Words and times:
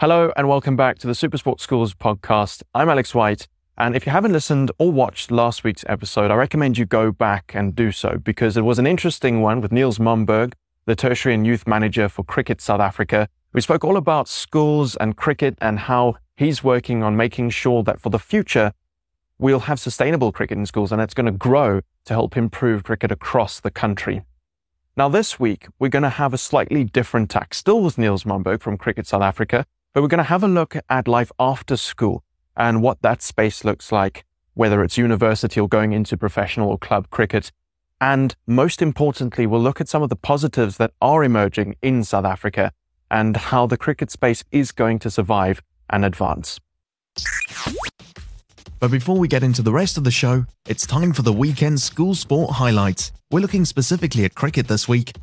Hello 0.00 0.32
and 0.36 0.48
welcome 0.48 0.76
back 0.76 0.96
to 0.98 1.08
the 1.08 1.12
Supersport 1.12 1.58
Schools 1.58 1.92
podcast. 1.92 2.62
I'm 2.72 2.88
Alex 2.88 3.16
White. 3.16 3.48
And 3.76 3.96
if 3.96 4.06
you 4.06 4.12
haven't 4.12 4.32
listened 4.32 4.70
or 4.78 4.92
watched 4.92 5.32
last 5.32 5.64
week's 5.64 5.84
episode, 5.88 6.30
I 6.30 6.36
recommend 6.36 6.78
you 6.78 6.86
go 6.86 7.10
back 7.10 7.50
and 7.52 7.74
do 7.74 7.90
so 7.90 8.16
because 8.22 8.56
it 8.56 8.60
was 8.60 8.78
an 8.78 8.86
interesting 8.86 9.40
one 9.40 9.60
with 9.60 9.72
Niels 9.72 9.98
Momberg, 9.98 10.52
the 10.86 10.94
tertiary 10.94 11.34
and 11.34 11.44
youth 11.44 11.66
manager 11.66 12.08
for 12.08 12.22
Cricket 12.22 12.60
South 12.60 12.78
Africa. 12.78 13.28
We 13.52 13.60
spoke 13.60 13.82
all 13.82 13.96
about 13.96 14.28
schools 14.28 14.94
and 14.94 15.16
cricket 15.16 15.58
and 15.60 15.80
how 15.80 16.14
he's 16.36 16.62
working 16.62 17.02
on 17.02 17.16
making 17.16 17.50
sure 17.50 17.82
that 17.82 17.98
for 17.98 18.10
the 18.10 18.20
future, 18.20 18.74
we'll 19.40 19.66
have 19.66 19.80
sustainable 19.80 20.30
cricket 20.30 20.58
in 20.58 20.66
schools 20.66 20.92
and 20.92 21.02
it's 21.02 21.12
going 21.12 21.26
to 21.26 21.32
grow 21.32 21.80
to 22.04 22.12
help 22.12 22.36
improve 22.36 22.84
cricket 22.84 23.10
across 23.10 23.58
the 23.58 23.72
country. 23.72 24.22
Now, 24.96 25.08
this 25.08 25.40
week, 25.40 25.66
we're 25.80 25.88
going 25.88 26.04
to 26.04 26.08
have 26.08 26.32
a 26.32 26.38
slightly 26.38 26.84
different 26.84 27.30
tack, 27.30 27.52
still 27.52 27.80
with 27.80 27.98
Niels 27.98 28.22
Momberg 28.22 28.60
from 28.60 28.78
Cricket 28.78 29.08
South 29.08 29.22
Africa, 29.22 29.66
but 29.92 30.02
we're 30.02 30.08
going 30.08 30.18
to 30.18 30.24
have 30.24 30.44
a 30.44 30.48
look 30.48 30.76
at 30.88 31.08
life 31.08 31.32
after 31.38 31.76
school 31.76 32.22
and 32.56 32.82
what 32.82 33.02
that 33.02 33.22
space 33.22 33.64
looks 33.64 33.92
like, 33.92 34.24
whether 34.54 34.82
it's 34.82 34.98
university 34.98 35.60
or 35.60 35.68
going 35.68 35.92
into 35.92 36.16
professional 36.16 36.70
or 36.70 36.78
club 36.78 37.08
cricket. 37.10 37.52
And 38.00 38.34
most 38.46 38.82
importantly, 38.82 39.46
we'll 39.46 39.60
look 39.60 39.80
at 39.80 39.88
some 39.88 40.02
of 40.02 40.08
the 40.08 40.16
positives 40.16 40.76
that 40.76 40.92
are 41.00 41.24
emerging 41.24 41.76
in 41.82 42.04
South 42.04 42.24
Africa 42.24 42.72
and 43.10 43.36
how 43.36 43.66
the 43.66 43.76
cricket 43.76 44.10
space 44.10 44.44
is 44.52 44.72
going 44.72 44.98
to 45.00 45.10
survive 45.10 45.62
and 45.90 46.04
advance. 46.04 46.60
But 48.80 48.92
before 48.92 49.18
we 49.18 49.26
get 49.26 49.42
into 49.42 49.62
the 49.62 49.72
rest 49.72 49.96
of 49.96 50.04
the 50.04 50.10
show, 50.10 50.44
it's 50.68 50.86
time 50.86 51.12
for 51.12 51.22
the 51.22 51.32
weekend 51.32 51.80
school 51.80 52.14
sport 52.14 52.52
highlights. 52.52 53.10
We're 53.30 53.40
looking 53.40 53.64
specifically 53.64 54.24
at 54.24 54.36
cricket 54.36 54.68
this 54.68 54.86
week, 54.86 55.16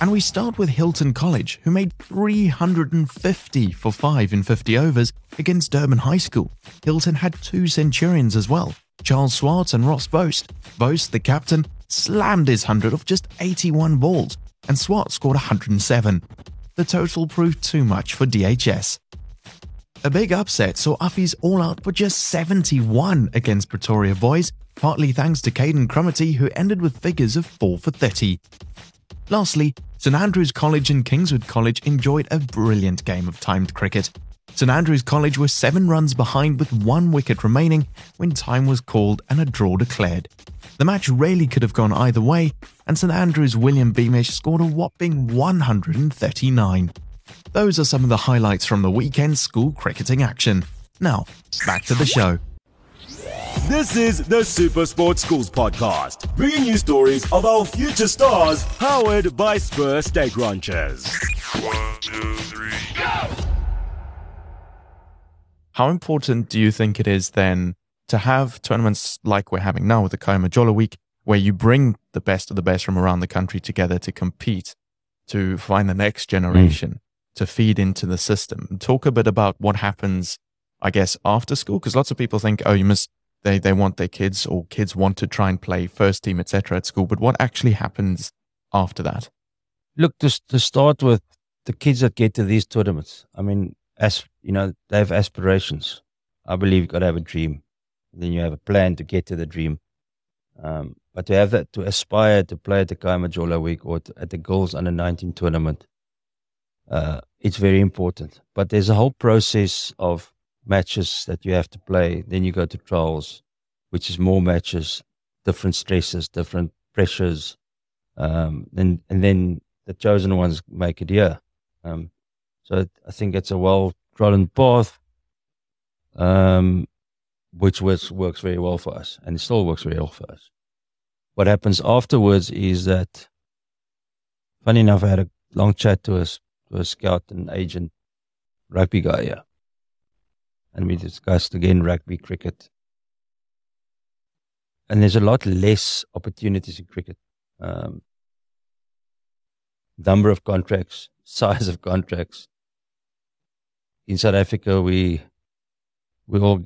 and 0.00 0.12
we 0.12 0.20
start 0.20 0.58
with 0.58 0.68
Hilton 0.68 1.12
College, 1.12 1.60
who 1.64 1.70
made 1.70 1.92
350 1.94 3.72
for 3.72 3.92
5 3.92 4.32
in 4.32 4.42
50 4.42 4.78
overs 4.78 5.12
against 5.38 5.72
Durban 5.72 5.98
High 5.98 6.18
School. 6.18 6.52
Hilton 6.84 7.16
had 7.16 7.34
two 7.42 7.66
Centurions 7.66 8.36
as 8.36 8.48
well, 8.48 8.74
Charles 9.02 9.34
Swartz 9.34 9.74
and 9.74 9.86
Ross 9.86 10.06
Boast. 10.06 10.52
Boast, 10.78 11.12
the 11.12 11.18
captain, 11.18 11.66
slammed 11.88 12.48
his 12.48 12.64
100 12.64 12.94
off 12.94 13.04
just 13.04 13.26
81 13.40 13.96
balls, 13.96 14.36
and 14.68 14.78
Swartz 14.78 15.14
scored 15.14 15.36
107. 15.36 16.22
The 16.76 16.84
total 16.84 17.26
proved 17.26 17.62
too 17.62 17.84
much 17.84 18.14
for 18.14 18.26
DHS. 18.26 18.98
A 20.04 20.10
big 20.10 20.32
upset 20.32 20.76
saw 20.76 20.96
Affies 20.98 21.34
all 21.40 21.60
out 21.60 21.82
for 21.82 21.90
just 21.90 22.18
71 22.28 23.30
against 23.34 23.68
Pretoria 23.68 24.14
Boys, 24.14 24.52
partly 24.76 25.10
thanks 25.10 25.40
to 25.42 25.50
Caden 25.50 25.88
Cromitty, 25.88 26.36
who 26.36 26.48
ended 26.54 26.80
with 26.80 26.98
figures 26.98 27.36
of 27.36 27.46
4 27.46 27.78
for 27.78 27.90
30. 27.90 28.38
Lastly, 29.28 29.74
St 30.00 30.14
Andrews 30.14 30.52
College 30.52 30.90
and 30.90 31.04
Kingswood 31.04 31.48
College 31.48 31.84
enjoyed 31.84 32.28
a 32.30 32.38
brilliant 32.38 33.04
game 33.04 33.26
of 33.26 33.40
timed 33.40 33.74
cricket. 33.74 34.12
St 34.54 34.70
Andrews 34.70 35.02
College 35.02 35.38
were 35.38 35.48
seven 35.48 35.88
runs 35.88 36.14
behind 36.14 36.60
with 36.60 36.72
one 36.72 37.10
wicket 37.10 37.42
remaining 37.42 37.88
when 38.16 38.30
time 38.30 38.66
was 38.66 38.80
called 38.80 39.22
and 39.28 39.40
a 39.40 39.44
draw 39.44 39.76
declared. 39.76 40.28
The 40.76 40.84
match 40.84 41.08
really 41.08 41.48
could 41.48 41.64
have 41.64 41.72
gone 41.72 41.92
either 41.92 42.20
way, 42.20 42.52
and 42.86 42.96
St 42.96 43.12
Andrews' 43.12 43.56
William 43.56 43.90
Beamish 43.90 44.30
scored 44.30 44.60
a 44.60 44.66
whopping 44.66 45.26
139. 45.34 46.92
Those 47.52 47.80
are 47.80 47.84
some 47.84 48.04
of 48.04 48.08
the 48.08 48.16
highlights 48.16 48.64
from 48.64 48.82
the 48.82 48.90
weekend 48.92 49.36
school 49.36 49.72
cricketing 49.72 50.22
action. 50.22 50.64
Now, 51.00 51.24
back 51.66 51.86
to 51.86 51.96
the 51.96 52.06
show. 52.06 52.38
This 53.68 53.96
is 53.96 54.26
the 54.26 54.46
Super 54.46 54.86
Sports 54.86 55.20
Schools 55.20 55.50
podcast, 55.50 56.34
bringing 56.36 56.64
you 56.64 56.78
stories 56.78 57.30
of 57.30 57.44
our 57.44 57.66
future 57.66 58.08
stars, 58.08 58.64
powered 58.64 59.36
by 59.36 59.58
Spur 59.58 60.00
Steak 60.00 60.38
Ranches. 60.38 61.06
One, 61.60 61.96
two, 62.00 62.34
three, 62.36 62.72
go! 62.96 63.28
How 65.72 65.90
important 65.90 66.48
do 66.48 66.58
you 66.58 66.70
think 66.70 66.98
it 66.98 67.06
is 67.06 67.32
then 67.32 67.74
to 68.08 68.16
have 68.16 68.62
tournaments 68.62 69.18
like 69.22 69.52
we're 69.52 69.58
having 69.58 69.86
now 69.86 70.02
with 70.02 70.12
the 70.12 70.18
Khaya 70.18 70.42
Majola 70.42 70.74
Week, 70.74 70.96
where 71.24 71.38
you 71.38 71.52
bring 71.52 71.96
the 72.14 72.22
best 72.22 72.48
of 72.48 72.56
the 72.56 72.62
best 72.62 72.86
from 72.86 72.96
around 72.96 73.20
the 73.20 73.26
country 73.26 73.60
together 73.60 73.98
to 73.98 74.10
compete, 74.10 74.74
to 75.26 75.58
find 75.58 75.90
the 75.90 75.94
next 75.94 76.30
generation, 76.30 76.90
mm. 76.90 77.00
to 77.34 77.46
feed 77.46 77.78
into 77.78 78.06
the 78.06 78.16
system? 78.16 78.78
Talk 78.80 79.04
a 79.04 79.12
bit 79.12 79.26
about 79.26 79.56
what 79.58 79.76
happens, 79.76 80.38
I 80.80 80.90
guess, 80.90 81.18
after 81.22 81.54
school, 81.54 81.78
because 81.78 81.94
lots 81.94 82.10
of 82.10 82.16
people 82.16 82.38
think, 82.38 82.62
oh, 82.64 82.72
you 82.72 82.86
must 82.86 83.10
they 83.42 83.58
they 83.58 83.72
want 83.72 83.96
their 83.96 84.08
kids 84.08 84.46
or 84.46 84.66
kids 84.66 84.96
want 84.96 85.16
to 85.18 85.26
try 85.26 85.48
and 85.48 85.60
play 85.60 85.86
first 85.86 86.24
team 86.24 86.40
etc 86.40 86.76
at 86.76 86.86
school. 86.86 87.06
But 87.06 87.20
what 87.20 87.36
actually 87.40 87.72
happens 87.72 88.32
after 88.72 89.02
that? 89.02 89.30
Look 89.96 90.16
to, 90.18 90.40
to 90.48 90.58
start 90.58 91.02
with 91.02 91.22
the 91.64 91.72
kids 91.72 92.00
that 92.00 92.14
get 92.14 92.32
to 92.34 92.44
these 92.44 92.66
tournaments 92.66 93.26
i 93.34 93.42
mean 93.42 93.74
as 93.98 94.24
you 94.42 94.52
know 94.52 94.72
they 94.88 94.98
have 94.98 95.12
aspirations. 95.12 96.02
I 96.46 96.56
believe 96.56 96.82
you've 96.82 96.88
got 96.88 97.00
to 97.00 97.06
have 97.06 97.16
a 97.16 97.20
dream. 97.20 97.62
Then 98.14 98.32
you 98.32 98.40
have 98.40 98.54
a 98.54 98.58
plan 98.58 98.96
to 98.96 99.04
get 99.04 99.26
to 99.26 99.36
the 99.36 99.44
dream. 99.44 99.80
Um, 100.62 100.96
but 101.12 101.26
to 101.26 101.34
have 101.34 101.50
that 101.50 101.72
to 101.74 101.82
aspire 101.82 102.42
to 102.44 102.56
play 102.56 102.80
at 102.80 102.88
the 102.88 102.96
Khaya 102.96 103.18
Majola 103.26 103.60
week 103.60 103.84
or 103.84 104.00
to, 104.00 104.14
at 104.16 104.30
the 104.30 104.38
girls 104.38 104.74
under 104.74 104.90
19 104.90 105.34
tournament 105.34 105.84
uh, 106.90 107.20
it's 107.40 107.56
very 107.56 107.80
important. 107.80 108.40
But 108.54 108.70
there's 108.70 108.88
a 108.88 108.94
whole 108.94 109.12
process 109.12 109.92
of 109.98 110.32
matches 110.68 111.24
that 111.26 111.44
you 111.44 111.52
have 111.54 111.68
to 111.70 111.78
play. 111.78 112.22
Then 112.26 112.44
you 112.44 112.52
go 112.52 112.66
to 112.66 112.78
trials, 112.78 113.42
which 113.90 114.10
is 114.10 114.18
more 114.18 114.42
matches, 114.42 115.02
different 115.44 115.74
stresses, 115.74 116.28
different 116.28 116.72
pressures. 116.92 117.56
Um, 118.16 118.66
and, 118.76 119.00
and 119.08 119.24
then 119.24 119.60
the 119.86 119.94
chosen 119.94 120.36
ones 120.36 120.62
make 120.68 121.00
it 121.00 121.10
here. 121.10 121.40
Um, 121.84 122.10
so 122.62 122.86
I 123.06 123.10
think 123.12 123.34
it's 123.34 123.50
a 123.50 123.58
well 123.58 123.94
trodden 124.14 124.48
path, 124.48 124.98
um, 126.16 126.86
which 127.56 127.80
works, 127.80 128.10
works 128.10 128.40
very 128.40 128.58
well 128.58 128.78
for 128.78 128.94
us 128.94 129.18
and 129.24 129.36
it 129.36 129.38
still 129.38 129.64
works 129.64 129.84
very 129.84 129.96
well 129.96 130.08
for 130.08 130.30
us. 130.30 130.50
What 131.34 131.46
happens 131.46 131.80
afterwards 131.84 132.50
is 132.50 132.84
that, 132.84 133.28
funny 134.64 134.80
enough, 134.80 135.04
I 135.04 135.08
had 135.08 135.20
a 135.20 135.30
long 135.54 135.72
chat 135.72 136.02
to 136.02 136.16
a, 136.16 136.24
to 136.24 136.40
a 136.72 136.84
scout 136.84 137.22
and 137.30 137.48
agent 137.50 137.92
rugby 138.68 139.00
guy 139.00 139.22
here 139.22 139.44
and 140.78 140.86
we 140.86 140.94
discussed 140.94 141.56
again 141.56 141.82
rugby, 141.82 142.16
cricket. 142.16 142.70
And 144.88 145.02
there's 145.02 145.16
a 145.16 145.20
lot 145.28 145.44
less 145.44 146.04
opportunities 146.14 146.78
in 146.78 146.84
cricket. 146.84 147.16
Um, 147.58 148.02
number 149.98 150.30
of 150.30 150.44
contracts, 150.44 151.08
size 151.24 151.66
of 151.66 151.82
contracts. 151.82 152.46
In 154.06 154.18
South 154.18 154.36
Africa, 154.36 154.80
we 154.80 155.20
we 156.28 156.38
all 156.38 156.62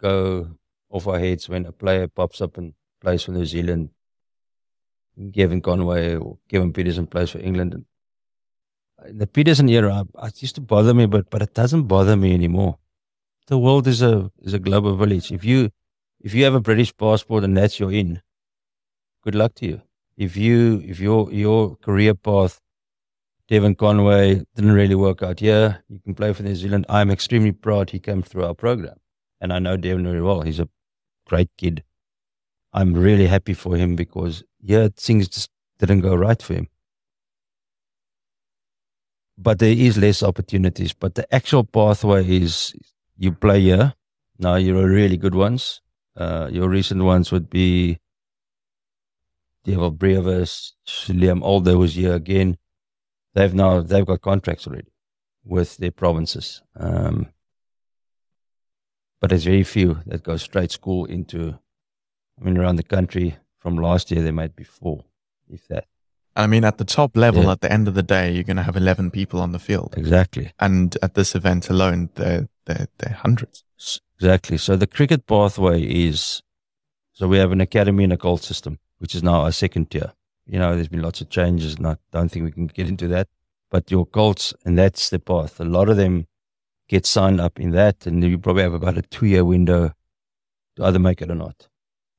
go 0.00 0.58
off 0.90 1.06
our 1.06 1.20
heads 1.20 1.48
when 1.48 1.64
a 1.66 1.72
player 1.72 2.08
pops 2.08 2.40
up 2.40 2.58
and 2.58 2.74
plays 3.00 3.22
for 3.22 3.30
New 3.30 3.46
Zealand. 3.46 3.90
Kevin 5.32 5.62
Conway 5.62 6.16
or 6.16 6.38
Kevin 6.48 6.72
Pietersen 6.72 7.08
plays 7.08 7.30
for 7.30 7.38
England. 7.38 7.84
The 9.08 9.26
Pietersen 9.28 9.70
era, 9.70 10.04
it 10.24 10.42
used 10.42 10.56
to 10.56 10.60
bother 10.60 10.94
me, 10.94 11.06
but 11.06 11.30
but 11.30 11.42
it 11.42 11.54
doesn't 11.54 11.84
bother 11.84 12.16
me 12.16 12.34
anymore 12.34 12.78
the 13.46 13.58
world 13.58 13.86
is 13.86 14.02
a 14.02 14.30
is 14.40 14.54
a 14.54 14.58
global 14.58 14.96
village. 14.96 15.32
If 15.32 15.44
you 15.44 15.70
if 16.20 16.34
you 16.34 16.44
have 16.44 16.54
a 16.54 16.60
British 16.60 16.96
passport 16.96 17.44
and 17.44 17.56
that's 17.56 17.80
your 17.80 17.92
in, 17.92 18.22
good 19.22 19.34
luck 19.34 19.54
to 19.56 19.66
you. 19.66 19.82
If 20.16 20.36
you 20.36 20.82
if 20.86 21.00
your 21.00 21.32
your 21.32 21.76
career 21.76 22.14
path, 22.14 22.60
Devon 23.48 23.74
Conway 23.74 24.44
didn't 24.54 24.72
really 24.72 24.94
work 24.94 25.22
out 25.22 25.40
here, 25.40 25.82
you 25.88 25.98
can 26.00 26.14
play 26.14 26.32
for 26.32 26.42
New 26.42 26.54
Zealand. 26.54 26.86
I'm 26.88 27.10
extremely 27.10 27.52
proud 27.52 27.90
he 27.90 27.98
came 27.98 28.22
through 28.22 28.44
our 28.44 28.54
program, 28.54 28.96
and 29.40 29.52
I 29.52 29.58
know 29.58 29.76
Devon 29.76 30.04
very 30.04 30.22
well. 30.22 30.42
He's 30.42 30.60
a 30.60 30.68
great 31.26 31.50
kid. 31.56 31.82
I'm 32.72 32.94
really 32.94 33.26
happy 33.26 33.54
for 33.54 33.76
him 33.76 33.96
because 33.96 34.42
yeah, 34.60 34.88
things 34.96 35.28
just 35.28 35.50
didn't 35.78 36.00
go 36.00 36.14
right 36.14 36.40
for 36.40 36.54
him. 36.54 36.68
But 39.36 39.58
there 39.58 39.72
is 39.72 39.98
less 39.98 40.22
opportunities. 40.22 40.92
But 40.92 41.16
the 41.16 41.34
actual 41.34 41.64
pathway 41.64 42.24
is 42.28 42.74
you 43.22 43.32
play 43.32 43.60
here. 43.60 43.94
Now 44.38 44.56
you're 44.56 44.88
really 44.88 45.16
good 45.16 45.34
ones. 45.34 45.80
Uh, 46.16 46.48
your 46.50 46.68
recent 46.68 47.02
ones 47.04 47.30
would 47.30 47.48
be 47.48 47.98
Dewald 49.64 49.98
Brevis, 49.98 50.74
Liam 50.86 51.40
Alder 51.42 51.78
was 51.78 51.94
here 51.94 52.14
again. 52.14 52.58
They've 53.34 53.54
now 53.54 53.80
they've 53.80 54.04
got 54.04 54.20
contracts 54.20 54.66
already 54.66 54.92
with 55.44 55.76
their 55.76 55.92
provinces. 55.92 56.62
Um, 56.76 57.28
but 59.20 59.30
there's 59.30 59.44
very 59.44 59.62
few 59.62 60.00
that 60.06 60.24
go 60.24 60.36
straight 60.36 60.72
school 60.72 61.04
into. 61.04 61.58
I 62.40 62.44
mean, 62.44 62.58
around 62.58 62.76
the 62.76 62.82
country 62.82 63.36
from 63.58 63.76
last 63.76 64.10
year 64.10 64.22
there 64.22 64.32
might 64.32 64.56
be 64.56 64.64
four, 64.64 65.04
if 65.48 65.68
that. 65.68 65.86
I 66.34 66.46
mean, 66.46 66.64
at 66.64 66.78
the 66.78 66.84
top 66.84 67.16
level, 67.16 67.44
yeah. 67.44 67.52
at 67.52 67.60
the 67.60 67.70
end 67.70 67.86
of 67.88 67.94
the 67.94 68.02
day, 68.02 68.32
you're 68.32 68.42
going 68.42 68.56
to 68.56 68.62
have 68.62 68.74
11 68.74 69.10
people 69.10 69.40
on 69.40 69.52
the 69.52 69.58
field. 69.58 69.94
Exactly. 69.98 70.50
And 70.58 70.96
at 71.02 71.12
this 71.12 71.34
event 71.34 71.68
alone, 71.68 72.08
there, 72.14 72.48
there 72.66 72.86
are 73.04 73.12
hundreds. 73.12 73.64
Exactly. 74.16 74.56
So 74.56 74.76
the 74.76 74.86
cricket 74.86 75.26
pathway 75.26 75.82
is, 75.82 76.42
so 77.12 77.26
we 77.28 77.38
have 77.38 77.52
an 77.52 77.60
academy 77.60 78.04
and 78.04 78.12
a 78.12 78.16
gold 78.16 78.42
system, 78.42 78.78
which 78.98 79.14
is 79.14 79.22
now 79.22 79.42
our 79.42 79.52
second 79.52 79.90
tier. 79.90 80.12
You 80.46 80.58
know, 80.58 80.74
there's 80.74 80.88
been 80.88 81.02
lots 81.02 81.20
of 81.20 81.28
changes 81.28 81.74
and 81.74 81.86
I 81.86 81.96
don't 82.12 82.28
think 82.28 82.44
we 82.44 82.52
can 82.52 82.66
get 82.66 82.88
into 82.88 83.08
that. 83.08 83.28
But 83.70 83.90
your 83.90 84.04
Colts, 84.04 84.52
and 84.64 84.78
that's 84.78 85.08
the 85.08 85.18
path. 85.18 85.58
A 85.58 85.64
lot 85.64 85.88
of 85.88 85.96
them 85.96 86.26
get 86.88 87.06
signed 87.06 87.40
up 87.40 87.58
in 87.58 87.70
that, 87.70 88.06
and 88.06 88.22
you 88.22 88.38
probably 88.38 88.64
have 88.64 88.74
about 88.74 88.98
a 88.98 89.02
two 89.02 89.24
year 89.24 89.46
window 89.46 89.92
to 90.76 90.84
either 90.84 90.98
make 90.98 91.22
it 91.22 91.30
or 91.30 91.34
not. 91.34 91.68